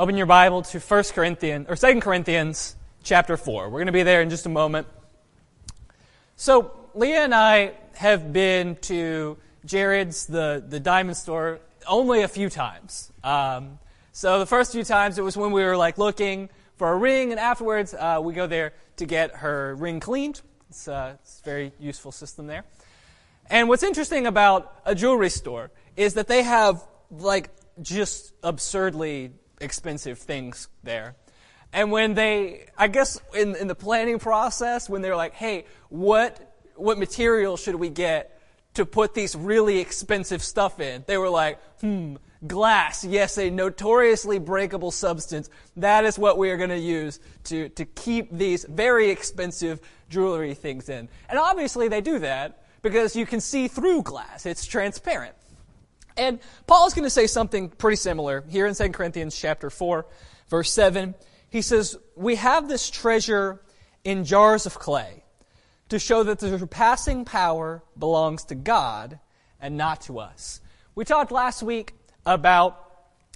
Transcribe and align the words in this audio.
open 0.00 0.16
your 0.16 0.24
Bible 0.24 0.62
to 0.62 0.80
1 0.80 1.04
Corinthians 1.12 1.66
or 1.68 1.76
2 1.76 2.00
Corinthians 2.00 2.74
chapter 3.02 3.36
4. 3.36 3.68
We're 3.68 3.80
going 3.80 3.84
to 3.84 3.92
be 3.92 4.02
there 4.02 4.22
in 4.22 4.30
just 4.30 4.46
a 4.46 4.48
moment. 4.48 4.86
So, 6.36 6.88
Leah 6.94 7.24
and 7.24 7.34
I 7.34 7.72
have 7.96 8.32
been 8.32 8.76
to 8.76 9.36
Jared's, 9.66 10.24
the, 10.24 10.64
the 10.66 10.80
diamond 10.80 11.18
store, 11.18 11.60
only 11.86 12.22
a 12.22 12.28
few 12.28 12.48
times. 12.48 13.12
Um, 13.22 13.78
so, 14.12 14.38
the 14.38 14.46
first 14.46 14.72
few 14.72 14.84
times 14.84 15.18
it 15.18 15.22
was 15.22 15.36
when 15.36 15.52
we 15.52 15.62
were 15.62 15.76
like 15.76 15.98
looking 15.98 16.48
for 16.76 16.90
a 16.90 16.96
ring, 16.96 17.30
and 17.30 17.38
afterwards 17.38 17.92
uh, 17.92 18.20
we 18.22 18.32
go 18.32 18.46
there 18.46 18.72
to 18.96 19.04
get 19.04 19.36
her 19.36 19.74
ring 19.74 20.00
cleaned. 20.00 20.40
It's, 20.70 20.88
uh, 20.88 21.16
it's 21.20 21.40
a 21.40 21.44
very 21.44 21.72
useful 21.78 22.10
system 22.10 22.46
there. 22.46 22.64
And 23.50 23.68
what's 23.68 23.82
interesting 23.82 24.26
about 24.26 24.80
a 24.86 24.94
jewelry 24.94 25.28
store 25.28 25.70
is 25.94 26.14
that 26.14 26.26
they 26.26 26.42
have 26.42 26.82
like 27.10 27.50
just 27.82 28.32
absurdly 28.42 29.32
expensive 29.60 30.18
things 30.18 30.68
there. 30.82 31.16
And 31.72 31.92
when 31.92 32.14
they, 32.14 32.66
I 32.76 32.88
guess 32.88 33.20
in, 33.34 33.54
in 33.54 33.68
the 33.68 33.74
planning 33.74 34.18
process, 34.18 34.88
when 34.88 35.02
they're 35.02 35.16
like, 35.16 35.34
hey, 35.34 35.66
what, 35.88 36.56
what 36.74 36.98
material 36.98 37.56
should 37.56 37.76
we 37.76 37.90
get 37.90 38.40
to 38.74 38.84
put 38.84 39.14
these 39.14 39.36
really 39.36 39.78
expensive 39.78 40.42
stuff 40.42 40.80
in? 40.80 41.04
They 41.06 41.16
were 41.16 41.28
like, 41.28 41.60
hmm, 41.80 42.16
glass. 42.46 43.04
Yes, 43.04 43.38
a 43.38 43.50
notoriously 43.50 44.38
breakable 44.38 44.90
substance. 44.90 45.48
That 45.76 46.04
is 46.04 46.18
what 46.18 46.38
we 46.38 46.50
are 46.50 46.56
going 46.56 46.70
to 46.70 46.78
use 46.78 47.20
to, 47.44 47.68
to 47.70 47.84
keep 47.84 48.36
these 48.36 48.64
very 48.64 49.10
expensive 49.10 49.80
jewelry 50.08 50.54
things 50.54 50.88
in. 50.88 51.08
And 51.28 51.38
obviously 51.38 51.88
they 51.88 52.00
do 52.00 52.18
that 52.20 52.64
because 52.82 53.14
you 53.14 53.26
can 53.26 53.40
see 53.40 53.68
through 53.68 54.02
glass. 54.02 54.46
It's 54.46 54.66
transparent. 54.66 55.34
And 56.20 56.38
Paul 56.66 56.86
is 56.86 56.92
going 56.92 57.04
to 57.04 57.10
say 57.10 57.26
something 57.26 57.70
pretty 57.70 57.96
similar 57.96 58.44
here 58.50 58.66
in 58.66 58.74
2 58.74 58.90
Corinthians 58.90 59.34
chapter 59.34 59.70
4, 59.70 60.04
verse 60.50 60.70
7. 60.70 61.14
He 61.48 61.62
says, 61.62 61.96
We 62.14 62.34
have 62.34 62.68
this 62.68 62.90
treasure 62.90 63.62
in 64.04 64.26
jars 64.26 64.66
of 64.66 64.78
clay 64.78 65.24
to 65.88 65.98
show 65.98 66.22
that 66.24 66.38
the 66.38 66.58
surpassing 66.58 67.24
power 67.24 67.82
belongs 67.98 68.44
to 68.44 68.54
God 68.54 69.18
and 69.62 69.78
not 69.78 70.02
to 70.02 70.18
us. 70.18 70.60
We 70.94 71.06
talked 71.06 71.32
last 71.32 71.62
week 71.62 71.94
about 72.26 72.89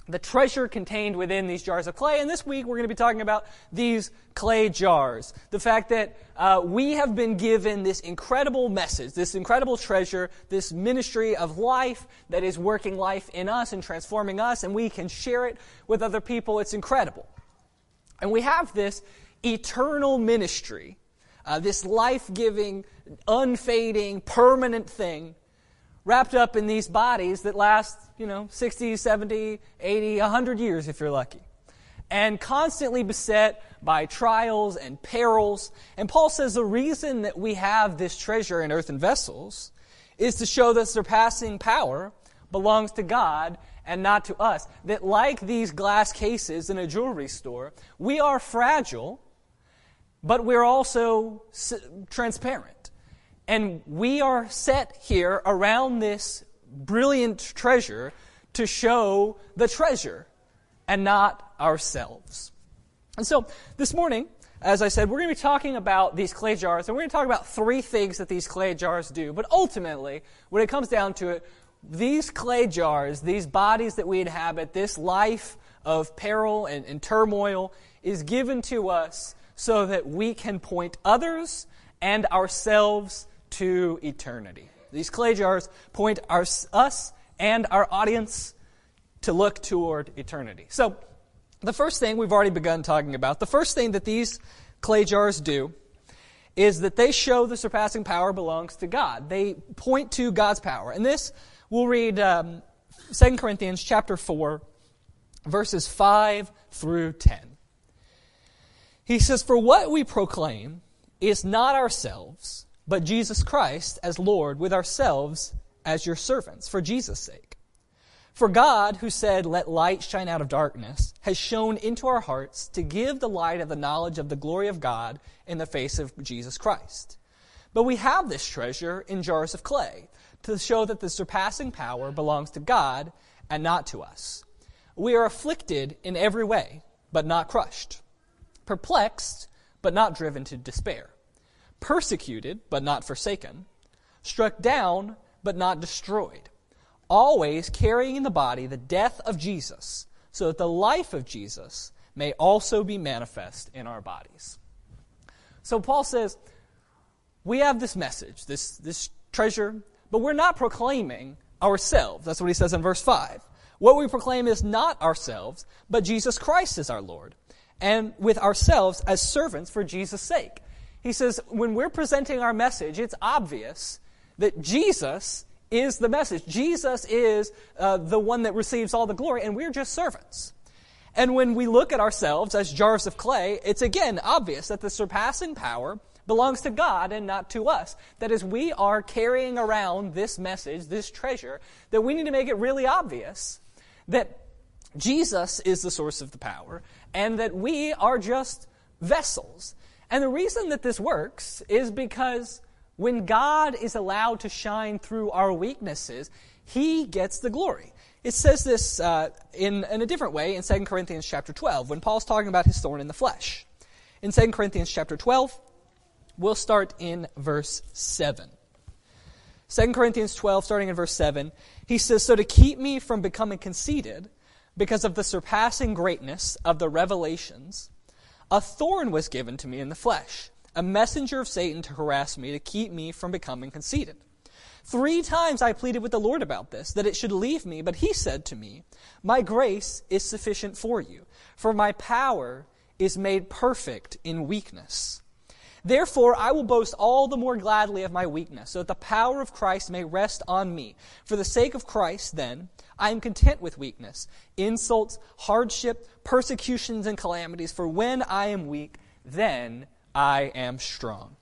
the 0.07 0.19
treasure 0.19 0.67
contained 0.67 1.15
within 1.15 1.47
these 1.47 1.63
jars 1.63 1.87
of 1.87 1.95
clay. 1.95 2.19
And 2.19 2.29
this 2.29 2.45
week 2.45 2.65
we're 2.65 2.77
going 2.77 2.87
to 2.87 2.93
be 2.93 2.95
talking 2.95 3.21
about 3.21 3.45
these 3.71 4.11
clay 4.35 4.69
jars. 4.69 5.33
The 5.49 5.59
fact 5.59 5.89
that 5.89 6.17
uh, 6.37 6.61
we 6.63 6.93
have 6.93 7.15
been 7.15 7.37
given 7.37 7.83
this 7.83 8.01
incredible 8.01 8.69
message, 8.69 9.13
this 9.13 9.33
incredible 9.33 9.77
treasure, 9.77 10.29
this 10.49 10.71
ministry 10.71 11.35
of 11.35 11.57
life 11.57 12.07
that 12.29 12.43
is 12.43 12.59
working 12.59 12.97
life 12.97 13.29
in 13.29 13.49
us 13.49 13.73
and 13.73 13.81
transforming 13.81 14.39
us, 14.39 14.63
and 14.63 14.75
we 14.75 14.89
can 14.89 15.07
share 15.07 15.47
it 15.47 15.57
with 15.87 16.03
other 16.03 16.21
people. 16.21 16.59
It's 16.59 16.73
incredible. 16.73 17.27
And 18.21 18.31
we 18.31 18.41
have 18.41 18.73
this 18.73 19.01
eternal 19.43 20.17
ministry, 20.17 20.97
uh, 21.45 21.59
this 21.59 21.85
life 21.85 22.31
giving, 22.33 22.85
unfading, 23.27 24.21
permanent 24.21 24.89
thing 24.89 25.35
wrapped 26.05 26.35
up 26.35 26.55
in 26.55 26.67
these 26.67 26.87
bodies 26.87 27.41
that 27.41 27.55
last, 27.55 27.99
you 28.17 28.27
know, 28.27 28.47
60, 28.51 28.95
70, 28.95 29.59
80, 29.79 30.19
100 30.19 30.59
years 30.59 30.87
if 30.87 30.99
you're 30.99 31.11
lucky. 31.11 31.41
And 32.11 32.39
constantly 32.39 33.01
beset 33.03 33.63
by 33.83 34.05
trials 34.05 34.75
and 34.75 35.01
perils. 35.01 35.71
And 35.97 36.07
Paul 36.07 36.29
says 36.29 36.53
the 36.53 36.63
reason 36.63 37.23
that 37.23 37.37
we 37.37 37.55
have 37.55 37.97
this 37.97 38.15
treasure 38.15 38.61
in 38.61 38.71
earthen 38.71 38.99
vessels 38.99 39.71
is 40.19 40.35
to 40.35 40.45
show 40.45 40.73
that 40.73 40.87
surpassing 40.87 41.57
power 41.57 42.13
belongs 42.51 42.91
to 42.93 43.03
God 43.03 43.57
and 43.85 44.03
not 44.03 44.25
to 44.25 44.35
us. 44.39 44.67
That 44.85 45.03
like 45.03 45.39
these 45.39 45.71
glass 45.71 46.13
cases 46.13 46.69
in 46.69 46.77
a 46.77 46.85
jewelry 46.85 47.27
store, 47.27 47.73
we 47.97 48.19
are 48.19 48.39
fragile, 48.39 49.19
but 50.23 50.45
we're 50.45 50.63
also 50.63 51.43
transparent. 52.09 52.74
And 53.47 53.81
we 53.85 54.21
are 54.21 54.49
set 54.49 54.97
here 55.01 55.41
around 55.45 55.99
this 55.99 56.43
brilliant 56.71 57.53
treasure 57.55 58.11
to 58.53 58.65
show 58.65 59.37
the 59.55 59.67
treasure 59.67 60.27
and 60.87 61.03
not 61.03 61.53
ourselves. 61.59 62.51
And 63.17 63.25
so 63.25 63.45
this 63.77 63.93
morning, 63.93 64.27
as 64.61 64.81
I 64.81 64.87
said, 64.87 65.09
we're 65.09 65.19
going 65.19 65.29
to 65.29 65.35
be 65.35 65.41
talking 65.41 65.75
about 65.75 66.15
these 66.15 66.33
clay 66.33 66.55
jars, 66.55 66.87
and 66.87 66.95
we're 66.95 67.01
going 67.01 67.09
to 67.09 67.15
talk 67.15 67.25
about 67.25 67.47
three 67.47 67.81
things 67.81 68.17
that 68.17 68.29
these 68.29 68.47
clay 68.47 68.73
jars 68.73 69.09
do. 69.09 69.31
But 69.31 69.45
ultimately, 69.51 70.21
when 70.49 70.63
it 70.63 70.69
comes 70.69 70.87
down 70.87 71.13
to 71.15 71.29
it, 71.29 71.45
these 71.83 72.31
clay 72.31 72.65
jars, 72.65 73.21
these 73.21 73.45
bodies 73.45 73.95
that 73.95 74.07
we 74.07 74.21
inhabit, 74.21 74.73
this 74.73 74.97
life 74.97 75.57
of 75.85 76.15
peril 76.15 76.65
and, 76.65 76.83
and 76.85 77.01
turmoil, 77.01 77.73
is 78.01 78.23
given 78.23 78.61
to 78.63 78.89
us 78.89 79.35
so 79.55 79.85
that 79.85 80.07
we 80.07 80.33
can 80.33 80.59
point 80.59 80.97
others 81.05 81.67
and 82.01 82.25
ourselves 82.27 83.27
to 83.57 83.99
eternity. 84.03 84.69
These 84.91 85.09
clay 85.09 85.33
jars 85.33 85.69
point 85.93 86.19
our, 86.29 86.45
us 86.73 87.13
and 87.39 87.67
our 87.71 87.87
audience 87.91 88.53
to 89.21 89.33
look 89.33 89.61
toward 89.61 90.11
eternity. 90.17 90.67
So, 90.69 90.97
the 91.61 91.73
first 91.73 91.99
thing 91.99 92.17
we've 92.17 92.31
already 92.31 92.51
begun 92.51 92.83
talking 92.83 93.15
about, 93.15 93.39
the 93.39 93.45
first 93.45 93.75
thing 93.75 93.91
that 93.91 94.05
these 94.05 94.39
clay 94.81 95.03
jars 95.03 95.41
do 95.41 95.73
is 96.55 96.81
that 96.81 96.95
they 96.95 97.11
show 97.11 97.45
the 97.45 97.57
surpassing 97.57 98.03
power 98.03 98.31
belongs 98.33 98.75
to 98.77 98.87
God. 98.87 99.29
They 99.29 99.53
point 99.53 100.11
to 100.13 100.31
God's 100.31 100.59
power. 100.59 100.91
And 100.91 101.05
this, 101.05 101.33
we'll 101.69 101.87
read 101.87 102.19
um, 102.19 102.61
2 103.13 103.37
Corinthians 103.37 103.83
chapter 103.83 104.15
4, 104.15 104.61
verses 105.45 105.87
5 105.87 106.51
through 106.71 107.13
10. 107.13 107.39
He 109.03 109.19
says, 109.19 109.43
For 109.43 109.57
what 109.57 109.91
we 109.91 110.03
proclaim 110.03 110.81
is 111.19 111.43
not 111.43 111.75
ourselves 111.75 112.64
but 112.87 113.03
Jesus 113.03 113.43
Christ 113.43 113.99
as 114.03 114.19
Lord, 114.19 114.59
with 114.59 114.73
ourselves 114.73 115.53
as 115.85 116.05
your 116.05 116.15
servants, 116.15 116.67
for 116.67 116.81
Jesus' 116.81 117.19
sake. 117.19 117.57
For 118.33 118.49
God, 118.49 118.97
who 118.97 119.09
said, 119.09 119.45
Let 119.45 119.69
light 119.69 120.03
shine 120.03 120.27
out 120.27 120.41
of 120.41 120.49
darkness, 120.49 121.13
has 121.21 121.37
shone 121.37 121.77
into 121.77 122.07
our 122.07 122.19
hearts 122.19 122.67
to 122.69 122.83
give 122.83 123.19
the 123.19 123.29
light 123.29 123.61
of 123.61 123.69
the 123.69 123.75
knowledge 123.75 124.19
of 124.19 124.29
the 124.29 124.35
glory 124.35 124.67
of 124.67 124.79
God 124.79 125.19
in 125.47 125.57
the 125.57 125.65
face 125.65 125.99
of 125.99 126.13
Jesus 126.21 126.57
Christ. 126.57 127.17
But 127.73 127.83
we 127.83 127.95
have 127.95 128.29
this 128.29 128.47
treasure 128.47 129.01
in 129.07 129.23
jars 129.23 129.53
of 129.53 129.63
clay 129.63 130.09
to 130.43 130.59
show 130.59 130.85
that 130.85 130.99
the 130.99 131.09
surpassing 131.09 131.71
power 131.71 132.11
belongs 132.11 132.51
to 132.51 132.59
God 132.59 133.11
and 133.49 133.63
not 133.63 133.87
to 133.87 134.03
us. 134.03 134.43
We 134.95 135.15
are 135.15 135.25
afflicted 135.25 135.97
in 136.03 136.15
every 136.15 136.43
way, 136.43 136.83
but 137.11 137.25
not 137.25 137.47
crushed, 137.47 138.01
perplexed, 138.65 139.47
but 139.81 139.93
not 139.93 140.15
driven 140.15 140.43
to 140.45 140.57
despair 140.57 141.09
persecuted, 141.85 142.59
but 142.71 142.81
not 142.81 143.05
forsaken, 143.05 143.65
struck 144.23 144.59
down, 144.59 145.15
but 145.43 145.55
not 145.55 145.79
destroyed, 145.79 146.49
always 147.07 147.69
carrying 147.69 148.15
in 148.15 148.23
the 148.23 148.31
body 148.31 148.65
the 148.65 148.75
death 148.75 149.21
of 149.23 149.37
Jesus, 149.37 150.07
so 150.31 150.47
that 150.47 150.57
the 150.57 150.67
life 150.67 151.13
of 151.13 151.25
Jesus 151.25 151.91
may 152.15 152.33
also 152.33 152.83
be 152.83 152.97
manifest 152.97 153.69
in 153.75 153.85
our 153.85 154.01
bodies. 154.01 154.57
So 155.61 155.79
Paul 155.79 156.03
says, 156.03 156.37
we 157.43 157.59
have 157.59 157.79
this 157.79 157.95
message, 157.95 158.47
this, 158.47 158.77
this 158.77 159.11
treasure, 159.31 159.83
but 160.09 160.21
we're 160.21 160.33
not 160.33 160.57
proclaiming 160.57 161.37
ourselves. 161.61 162.25
That's 162.25 162.41
what 162.41 162.47
he 162.47 162.55
says 162.55 162.73
in 162.73 162.81
verse 162.81 163.03
5. 163.03 163.41
What 163.77 163.95
we 163.95 164.07
proclaim 164.07 164.47
is 164.47 164.63
not 164.63 164.99
ourselves, 165.03 165.67
but 165.87 166.03
Jesus 166.03 166.39
Christ 166.39 166.79
is 166.79 166.89
our 166.89 167.01
Lord, 167.01 167.35
and 167.79 168.13
with 168.17 168.39
ourselves 168.39 169.01
as 169.01 169.21
servants 169.21 169.69
for 169.69 169.83
Jesus' 169.83 170.23
sake. 170.23 170.63
He 171.05 171.13
says, 171.13 171.39
when 171.49 171.75
we're 171.75 171.91
presenting 171.91 172.39
our 172.39 172.51
message, 172.51 172.97
it's 172.97 173.13
obvious 173.21 173.99
that 174.39 174.59
Jesus 174.59 175.45
is 175.69 175.99
the 175.99 176.09
message. 176.09 176.47
Jesus 176.47 177.05
is 177.05 177.51
uh, 177.77 177.97
the 177.97 178.17
one 178.17 178.41
that 178.41 178.55
receives 178.55 178.95
all 178.95 179.05
the 179.05 179.13
glory, 179.13 179.43
and 179.43 179.55
we're 179.55 179.69
just 179.69 179.93
servants. 179.93 180.51
And 181.15 181.35
when 181.35 181.53
we 181.53 181.67
look 181.67 181.93
at 181.93 181.99
ourselves 181.99 182.55
as 182.55 182.73
jars 182.73 183.05
of 183.05 183.17
clay, 183.17 183.59
it's 183.63 183.83
again 183.83 184.19
obvious 184.23 184.69
that 184.69 184.81
the 184.81 184.89
surpassing 184.89 185.53
power 185.53 185.99
belongs 186.25 186.61
to 186.61 186.71
God 186.71 187.11
and 187.11 187.27
not 187.27 187.51
to 187.51 187.67
us. 187.67 187.95
That 188.17 188.31
is, 188.31 188.43
we 188.43 188.73
are 188.73 189.03
carrying 189.03 189.59
around 189.59 190.15
this 190.15 190.39
message, 190.39 190.87
this 190.87 191.11
treasure, 191.11 191.61
that 191.91 192.01
we 192.01 192.15
need 192.15 192.25
to 192.25 192.31
make 192.31 192.47
it 192.47 192.57
really 192.57 192.87
obvious 192.87 193.59
that 194.07 194.39
Jesus 194.97 195.59
is 195.59 195.83
the 195.83 195.91
source 195.91 196.21
of 196.21 196.31
the 196.31 196.39
power 196.39 196.81
and 197.13 197.37
that 197.37 197.55
we 197.55 197.93
are 197.93 198.17
just 198.17 198.67
vessels. 199.01 199.75
And 200.09 200.23
the 200.23 200.29
reason 200.29 200.69
that 200.69 200.81
this 200.81 200.99
works 200.99 201.61
is 201.67 201.91
because 201.91 202.61
when 202.95 203.25
God 203.25 203.75
is 203.75 203.95
allowed 203.95 204.41
to 204.41 204.49
shine 204.49 204.99
through 204.99 205.31
our 205.31 205.51
weaknesses, 205.51 206.29
He 206.63 207.05
gets 207.05 207.39
the 207.39 207.49
glory. 207.49 207.93
It 208.23 208.33
says 208.33 208.63
this 208.63 208.99
uh, 208.99 209.29
in, 209.53 209.83
in 209.83 210.01
a 210.01 210.05
different 210.05 210.33
way 210.33 210.55
in 210.55 210.63
2 210.63 210.85
Corinthians 210.85 211.25
chapter 211.25 211.53
12, 211.53 211.89
when 211.89 212.01
Paul's 212.01 212.25
talking 212.25 212.47
about 212.47 212.65
his 212.65 212.79
thorn 212.79 212.99
in 212.99 213.07
the 213.07 213.13
flesh. 213.13 213.67
In 214.23 214.31
2 214.31 214.51
Corinthians 214.51 214.89
chapter 214.89 215.15
12, 215.15 215.55
we'll 216.35 216.55
start 216.55 216.95
in 216.97 217.27
verse 217.37 217.83
7. 217.93 218.49
2 219.69 219.91
Corinthians 219.93 220.33
12, 220.33 220.65
starting 220.65 220.89
in 220.89 220.95
verse 220.95 221.11
7, 221.11 221.51
he 221.85 221.99
says, 221.99 222.23
So 222.23 222.35
to 222.35 222.43
keep 222.43 222.79
me 222.79 222.99
from 222.99 223.21
becoming 223.21 223.59
conceited, 223.59 224.29
because 224.77 225.05
of 225.05 225.15
the 225.15 225.23
surpassing 225.23 225.93
greatness 225.93 226.57
of 226.65 226.79
the 226.79 226.89
revelations, 226.89 227.89
a 228.51 228.61
thorn 228.61 229.11
was 229.11 229.27
given 229.27 229.57
to 229.57 229.67
me 229.67 229.79
in 229.79 229.89
the 229.89 229.95
flesh, 229.95 230.49
a 230.75 230.83
messenger 230.83 231.39
of 231.39 231.47
Satan 231.47 231.81
to 231.83 231.93
harass 231.93 232.37
me, 232.37 232.51
to 232.51 232.59
keep 232.59 232.91
me 232.91 233.11
from 233.11 233.31
becoming 233.31 233.71
conceited. 233.71 234.17
Three 234.83 235.23
times 235.23 235.63
I 235.63 235.73
pleaded 235.73 236.03
with 236.03 236.11
the 236.11 236.19
Lord 236.19 236.43
about 236.43 236.69
this, 236.69 236.93
that 236.93 237.07
it 237.07 237.15
should 237.15 237.31
leave 237.31 237.65
me, 237.65 237.81
but 237.81 237.97
he 237.97 238.13
said 238.13 238.45
to 238.45 238.55
me, 238.55 238.83
My 239.23 239.41
grace 239.41 240.03
is 240.11 240.23
sufficient 240.23 240.77
for 240.77 241.01
you, 241.01 241.25
for 241.55 241.73
my 241.73 241.91
power 241.93 242.67
is 242.99 243.17
made 243.17 243.49
perfect 243.49 244.17
in 244.23 244.47
weakness. 244.47 245.23
Therefore, 245.83 246.35
I 246.35 246.51
will 246.51 246.63
boast 246.63 246.93
all 246.97 247.27
the 247.27 247.37
more 247.37 247.57
gladly 247.57 248.03
of 248.03 248.11
my 248.11 248.25
weakness, 248.25 248.71
so 248.71 248.79
that 248.79 248.87
the 248.87 248.95
power 248.95 249.41
of 249.41 249.53
Christ 249.53 249.89
may 249.89 250.03
rest 250.03 250.41
on 250.47 250.73
me. 250.73 250.95
For 251.25 251.35
the 251.35 251.43
sake 251.43 251.75
of 251.75 251.85
Christ, 251.85 252.35
then, 252.35 252.69
I 252.97 253.11
am 253.11 253.19
content 253.19 253.61
with 253.61 253.77
weakness, 253.77 254.27
insults, 254.57 255.19
hardship, 255.37 256.07
persecutions, 256.23 257.05
and 257.07 257.17
calamities, 257.17 257.71
for 257.71 257.87
when 257.87 258.23
I 258.23 258.47
am 258.47 258.67
weak, 258.67 258.97
then 259.23 259.87
I 260.13 260.51
am 260.55 260.79
strong. 260.79 261.35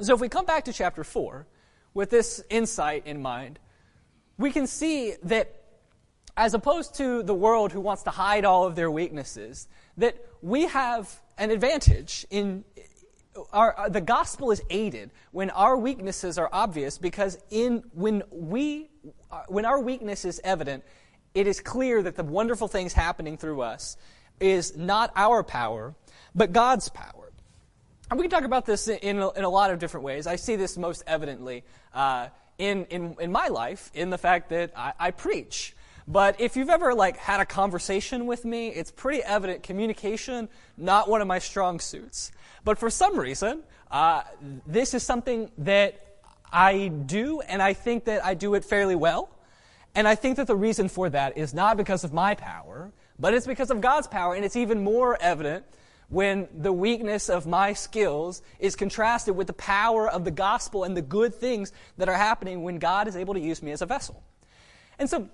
So 0.00 0.14
if 0.14 0.20
we 0.20 0.28
come 0.28 0.46
back 0.46 0.64
to 0.64 0.72
chapter 0.72 1.04
4, 1.04 1.46
with 1.94 2.10
this 2.10 2.42
insight 2.50 3.06
in 3.06 3.20
mind, 3.20 3.58
we 4.38 4.50
can 4.50 4.66
see 4.66 5.14
that 5.24 5.56
as 6.36 6.54
opposed 6.54 6.94
to 6.94 7.22
the 7.22 7.34
world 7.34 7.72
who 7.72 7.80
wants 7.80 8.02
to 8.04 8.10
hide 8.10 8.44
all 8.44 8.66
of 8.66 8.74
their 8.74 8.90
weaknesses, 8.90 9.68
that 9.98 10.16
we 10.40 10.66
have 10.66 11.20
an 11.36 11.50
advantage 11.50 12.26
in 12.30 12.64
our, 13.52 13.88
the 13.88 14.00
gospel 14.00 14.50
is 14.50 14.62
aided 14.70 15.10
when 15.30 15.50
our 15.50 15.76
weaknesses 15.76 16.38
are 16.38 16.48
obvious 16.52 16.98
because 16.98 17.38
in 17.50 17.84
when 17.92 18.22
we 18.30 18.90
when 19.48 19.64
our 19.64 19.80
weakness 19.80 20.24
is 20.24 20.40
evident, 20.42 20.84
it 21.34 21.46
is 21.46 21.60
clear 21.60 22.02
that 22.02 22.16
the 22.16 22.24
wonderful 22.24 22.68
things 22.68 22.92
happening 22.92 23.36
through 23.36 23.60
us 23.60 23.96
is 24.40 24.76
not 24.76 25.12
our 25.14 25.42
power, 25.44 25.94
but 26.34 26.52
God's 26.52 26.88
power. 26.88 27.30
And 28.10 28.18
we 28.18 28.24
can 28.24 28.30
talk 28.30 28.44
about 28.44 28.66
this 28.66 28.88
in 28.88 29.18
a, 29.20 29.30
in 29.30 29.44
a 29.44 29.48
lot 29.48 29.70
of 29.70 29.78
different 29.78 30.04
ways. 30.04 30.26
I 30.26 30.34
see 30.36 30.56
this 30.56 30.76
most 30.76 31.04
evidently 31.06 31.62
uh, 31.94 32.28
in, 32.58 32.86
in, 32.86 33.16
in 33.20 33.30
my 33.30 33.46
life 33.46 33.90
in 33.94 34.10
the 34.10 34.18
fact 34.18 34.48
that 34.48 34.72
I, 34.76 34.92
I 34.98 35.10
preach. 35.12 35.76
But 36.10 36.40
if 36.40 36.56
you've 36.56 36.70
ever 36.70 36.92
like 36.92 37.18
had 37.18 37.38
a 37.38 37.46
conversation 37.46 38.26
with 38.26 38.44
me, 38.44 38.68
it's 38.70 38.90
pretty 38.90 39.22
evident 39.22 39.62
communication 39.62 40.48
not 40.76 41.08
one 41.08 41.20
of 41.20 41.28
my 41.28 41.38
strong 41.38 41.78
suits. 41.78 42.32
But 42.64 42.78
for 42.78 42.90
some 42.90 43.16
reason, 43.16 43.62
uh, 43.92 44.22
this 44.66 44.92
is 44.92 45.04
something 45.04 45.52
that 45.58 46.18
I 46.52 46.88
do, 46.88 47.42
and 47.42 47.62
I 47.62 47.74
think 47.74 48.06
that 48.06 48.24
I 48.24 48.34
do 48.34 48.54
it 48.54 48.64
fairly 48.64 48.96
well. 48.96 49.30
And 49.94 50.08
I 50.08 50.16
think 50.16 50.36
that 50.38 50.48
the 50.48 50.56
reason 50.56 50.88
for 50.88 51.08
that 51.10 51.38
is 51.38 51.54
not 51.54 51.76
because 51.76 52.02
of 52.02 52.12
my 52.12 52.34
power, 52.34 52.90
but 53.20 53.32
it's 53.32 53.46
because 53.46 53.70
of 53.70 53.80
God's 53.80 54.08
power, 54.08 54.34
and 54.34 54.44
it's 54.44 54.56
even 54.56 54.82
more 54.82 55.16
evident 55.20 55.64
when 56.08 56.48
the 56.52 56.72
weakness 56.72 57.28
of 57.28 57.46
my 57.46 57.72
skills 57.72 58.42
is 58.58 58.74
contrasted 58.74 59.36
with 59.36 59.46
the 59.46 59.52
power 59.52 60.10
of 60.10 60.24
the 60.24 60.32
gospel 60.32 60.82
and 60.82 60.96
the 60.96 61.02
good 61.02 61.32
things 61.32 61.72
that 61.98 62.08
are 62.08 62.16
happening 62.16 62.64
when 62.64 62.80
God 62.80 63.06
is 63.06 63.14
able 63.14 63.34
to 63.34 63.40
use 63.40 63.62
me 63.62 63.70
as 63.70 63.80
a 63.80 63.86
vessel. 63.86 64.24
And 64.98 65.08
so, 65.08 65.28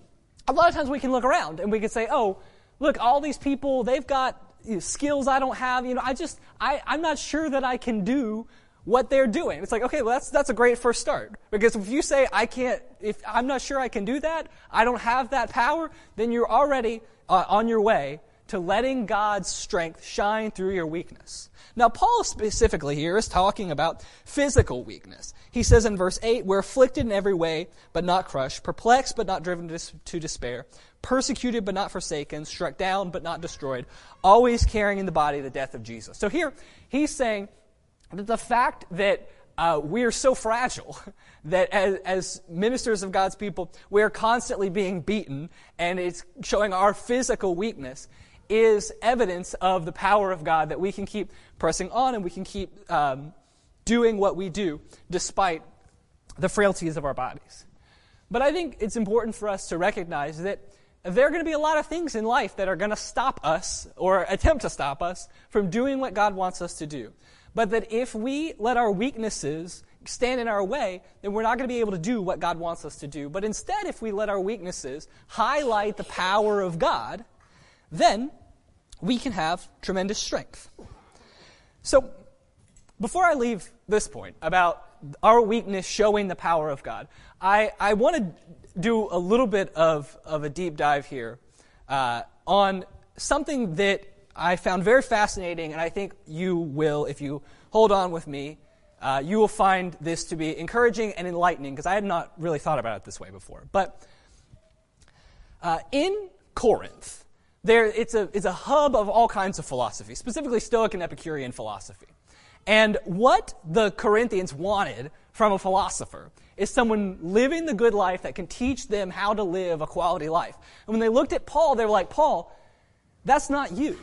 a 0.48 0.52
lot 0.52 0.68
of 0.68 0.74
times 0.74 0.88
we 0.88 1.00
can 1.00 1.12
look 1.12 1.24
around 1.24 1.60
and 1.60 1.70
we 1.70 1.80
can 1.80 1.88
say, 1.88 2.08
oh, 2.10 2.38
look, 2.78 2.98
all 3.00 3.20
these 3.20 3.38
people, 3.38 3.84
they've 3.84 4.06
got 4.06 4.40
skills 4.80 5.28
I 5.28 5.38
don't 5.38 5.56
have. 5.56 5.86
You 5.86 5.94
know, 5.94 6.02
I 6.04 6.14
just, 6.14 6.40
I, 6.60 6.82
I'm 6.86 7.02
not 7.02 7.18
sure 7.18 7.48
that 7.48 7.64
I 7.64 7.76
can 7.76 8.04
do 8.04 8.46
what 8.84 9.10
they're 9.10 9.26
doing. 9.26 9.62
It's 9.62 9.72
like, 9.72 9.82
okay, 9.82 10.02
well, 10.02 10.14
that's, 10.14 10.30
that's 10.30 10.50
a 10.50 10.54
great 10.54 10.78
first 10.78 11.00
start. 11.00 11.32
Because 11.50 11.74
if 11.74 11.88
you 11.88 12.02
say, 12.02 12.28
I 12.32 12.46
can't, 12.46 12.80
if 13.00 13.20
I'm 13.26 13.46
not 13.46 13.60
sure 13.60 13.80
I 13.80 13.88
can 13.88 14.04
do 14.04 14.20
that, 14.20 14.48
I 14.70 14.84
don't 14.84 15.00
have 15.00 15.30
that 15.30 15.50
power, 15.50 15.90
then 16.14 16.30
you're 16.30 16.50
already 16.50 17.02
uh, 17.28 17.44
on 17.48 17.66
your 17.66 17.80
way 17.80 18.20
to 18.48 18.58
letting 18.58 19.06
God's 19.06 19.48
strength 19.48 20.04
shine 20.04 20.50
through 20.50 20.74
your 20.74 20.86
weakness. 20.86 21.50
Now, 21.74 21.88
Paul 21.90 22.24
specifically 22.24 22.96
here 22.96 23.18
is 23.18 23.28
talking 23.28 23.70
about 23.70 24.02
physical 24.24 24.82
weakness. 24.82 25.34
He 25.50 25.62
says 25.62 25.84
in 25.84 25.96
verse 25.96 26.18
8, 26.22 26.46
We're 26.46 26.60
afflicted 26.60 27.04
in 27.06 27.12
every 27.12 27.34
way, 27.34 27.68
but 27.92 28.04
not 28.04 28.28
crushed, 28.28 28.62
perplexed, 28.62 29.16
but 29.16 29.26
not 29.26 29.42
driven 29.42 29.68
to 29.68 30.20
despair, 30.20 30.66
persecuted, 31.02 31.64
but 31.64 31.74
not 31.74 31.90
forsaken, 31.90 32.44
struck 32.46 32.78
down, 32.78 33.10
but 33.10 33.22
not 33.22 33.42
destroyed, 33.42 33.84
always 34.24 34.64
carrying 34.64 34.98
in 34.98 35.06
the 35.06 35.12
body 35.12 35.40
the 35.40 35.50
death 35.50 35.74
of 35.74 35.82
Jesus. 35.82 36.16
So 36.16 36.28
here, 36.28 36.54
he's 36.88 37.10
saying 37.10 37.48
that 38.12 38.26
the 38.26 38.38
fact 38.38 38.86
that 38.92 39.28
uh, 39.58 39.80
we 39.82 40.04
are 40.04 40.10
so 40.10 40.34
fragile 40.34 40.98
that 41.44 41.70
as, 41.70 41.94
as, 42.04 42.42
ministers 42.48 43.02
of 43.02 43.12
God's 43.12 43.36
people, 43.36 43.72
we 43.90 44.02
are 44.02 44.10
constantly 44.10 44.68
being 44.68 45.00
beaten, 45.00 45.50
and 45.78 45.98
it's 45.98 46.24
showing 46.42 46.72
our 46.72 46.94
physical 46.94 47.54
weakness 47.54 48.08
is 48.48 48.92
evidence 49.02 49.54
of 49.54 49.84
the 49.84 49.92
power 49.92 50.32
of 50.32 50.44
God 50.44 50.68
that 50.70 50.80
we 50.80 50.92
can 50.92 51.06
keep 51.06 51.32
pressing 51.58 51.90
on 51.90 52.14
and 52.14 52.24
we 52.24 52.30
can 52.30 52.44
keep 52.44 52.90
um, 52.90 53.32
doing 53.84 54.18
what 54.18 54.36
we 54.36 54.48
do 54.48 54.80
despite 55.10 55.62
the 56.38 56.48
frailties 56.48 56.96
of 56.96 57.04
our 57.04 57.14
bodies. 57.14 57.64
But 58.30 58.42
I 58.42 58.52
think 58.52 58.78
it's 58.80 58.96
important 58.96 59.36
for 59.36 59.48
us 59.48 59.68
to 59.68 59.78
recognize 59.78 60.42
that 60.42 60.60
there 61.04 61.26
are 61.26 61.30
going 61.30 61.40
to 61.40 61.48
be 61.48 61.52
a 61.52 61.58
lot 61.58 61.78
of 61.78 61.86
things 61.86 62.16
in 62.16 62.24
life 62.24 62.56
that 62.56 62.68
are 62.68 62.76
going 62.76 62.90
to 62.90 62.96
stop 62.96 63.40
us 63.44 63.86
or 63.96 64.26
attempt 64.28 64.62
to 64.62 64.70
stop 64.70 65.02
us 65.02 65.28
from 65.50 65.70
doing 65.70 66.00
what 66.00 66.14
God 66.14 66.34
wants 66.34 66.60
us 66.60 66.78
to 66.78 66.86
do. 66.86 67.12
But 67.54 67.70
that 67.70 67.92
if 67.92 68.14
we 68.14 68.54
let 68.58 68.76
our 68.76 68.90
weaknesses 68.90 69.84
stand 70.04 70.40
in 70.40 70.48
our 70.48 70.62
way, 70.62 71.02
then 71.22 71.32
we're 71.32 71.42
not 71.42 71.58
going 71.58 71.68
to 71.68 71.72
be 71.72 71.80
able 71.80 71.92
to 71.92 71.98
do 71.98 72.20
what 72.20 72.40
God 72.40 72.58
wants 72.58 72.84
us 72.84 72.96
to 72.96 73.06
do. 73.06 73.28
But 73.28 73.44
instead, 73.44 73.86
if 73.86 74.02
we 74.02 74.10
let 74.12 74.28
our 74.28 74.40
weaknesses 74.40 75.08
highlight 75.28 75.96
the 75.96 76.04
power 76.04 76.60
of 76.60 76.78
God, 76.78 77.24
then 77.90 78.30
we 79.00 79.18
can 79.18 79.32
have 79.32 79.68
tremendous 79.82 80.18
strength. 80.18 80.70
So, 81.82 82.10
before 83.00 83.24
I 83.24 83.34
leave 83.34 83.70
this 83.88 84.08
point 84.08 84.36
about 84.40 84.82
our 85.22 85.40
weakness 85.40 85.86
showing 85.86 86.28
the 86.28 86.36
power 86.36 86.70
of 86.70 86.82
God, 86.82 87.08
I, 87.40 87.72
I 87.78 87.94
want 87.94 88.16
to 88.16 88.80
do 88.80 89.08
a 89.10 89.18
little 89.18 89.46
bit 89.46 89.72
of, 89.74 90.16
of 90.24 90.44
a 90.44 90.48
deep 90.48 90.76
dive 90.76 91.06
here 91.06 91.38
uh, 91.88 92.22
on 92.46 92.84
something 93.16 93.74
that 93.76 94.02
I 94.34 94.56
found 94.56 94.84
very 94.84 95.02
fascinating, 95.02 95.72
and 95.72 95.80
I 95.80 95.88
think 95.88 96.14
you 96.26 96.56
will, 96.56 97.04
if 97.06 97.20
you 97.20 97.42
hold 97.70 97.92
on 97.92 98.10
with 98.10 98.26
me, 98.26 98.58
uh, 99.00 99.22
you 99.24 99.38
will 99.38 99.48
find 99.48 99.96
this 100.00 100.24
to 100.24 100.36
be 100.36 100.56
encouraging 100.56 101.12
and 101.12 101.26
enlightening 101.26 101.74
because 101.74 101.86
I 101.86 101.94
had 101.94 102.04
not 102.04 102.32
really 102.38 102.58
thought 102.58 102.78
about 102.78 102.96
it 102.96 103.04
this 103.04 103.20
way 103.20 103.30
before. 103.30 103.66
But 103.72 104.02
uh, 105.62 105.78
in 105.92 106.28
Corinth, 106.54 107.25
there, 107.66 107.86
it's, 107.86 108.14
a, 108.14 108.28
it's 108.32 108.46
a 108.46 108.52
hub 108.52 108.94
of 108.96 109.08
all 109.08 109.28
kinds 109.28 109.58
of 109.58 109.64
philosophy, 109.64 110.14
specifically 110.14 110.60
Stoic 110.60 110.94
and 110.94 111.02
Epicurean 111.02 111.52
philosophy. 111.52 112.06
And 112.66 112.98
what 113.04 113.54
the 113.64 113.90
Corinthians 113.92 114.52
wanted 114.52 115.10
from 115.32 115.52
a 115.52 115.58
philosopher 115.58 116.30
is 116.56 116.70
someone 116.70 117.18
living 117.20 117.66
the 117.66 117.74
good 117.74 117.94
life 117.94 118.22
that 118.22 118.34
can 118.34 118.46
teach 118.46 118.88
them 118.88 119.10
how 119.10 119.34
to 119.34 119.42
live 119.42 119.82
a 119.82 119.86
quality 119.86 120.28
life. 120.28 120.56
And 120.86 120.94
when 120.94 121.00
they 121.00 121.08
looked 121.08 121.32
at 121.32 121.46
Paul, 121.46 121.74
they 121.74 121.84
were 121.84 121.90
like, 121.90 122.10
Paul, 122.10 122.56
that's 123.24 123.50
not 123.50 123.72
you. 123.72 123.98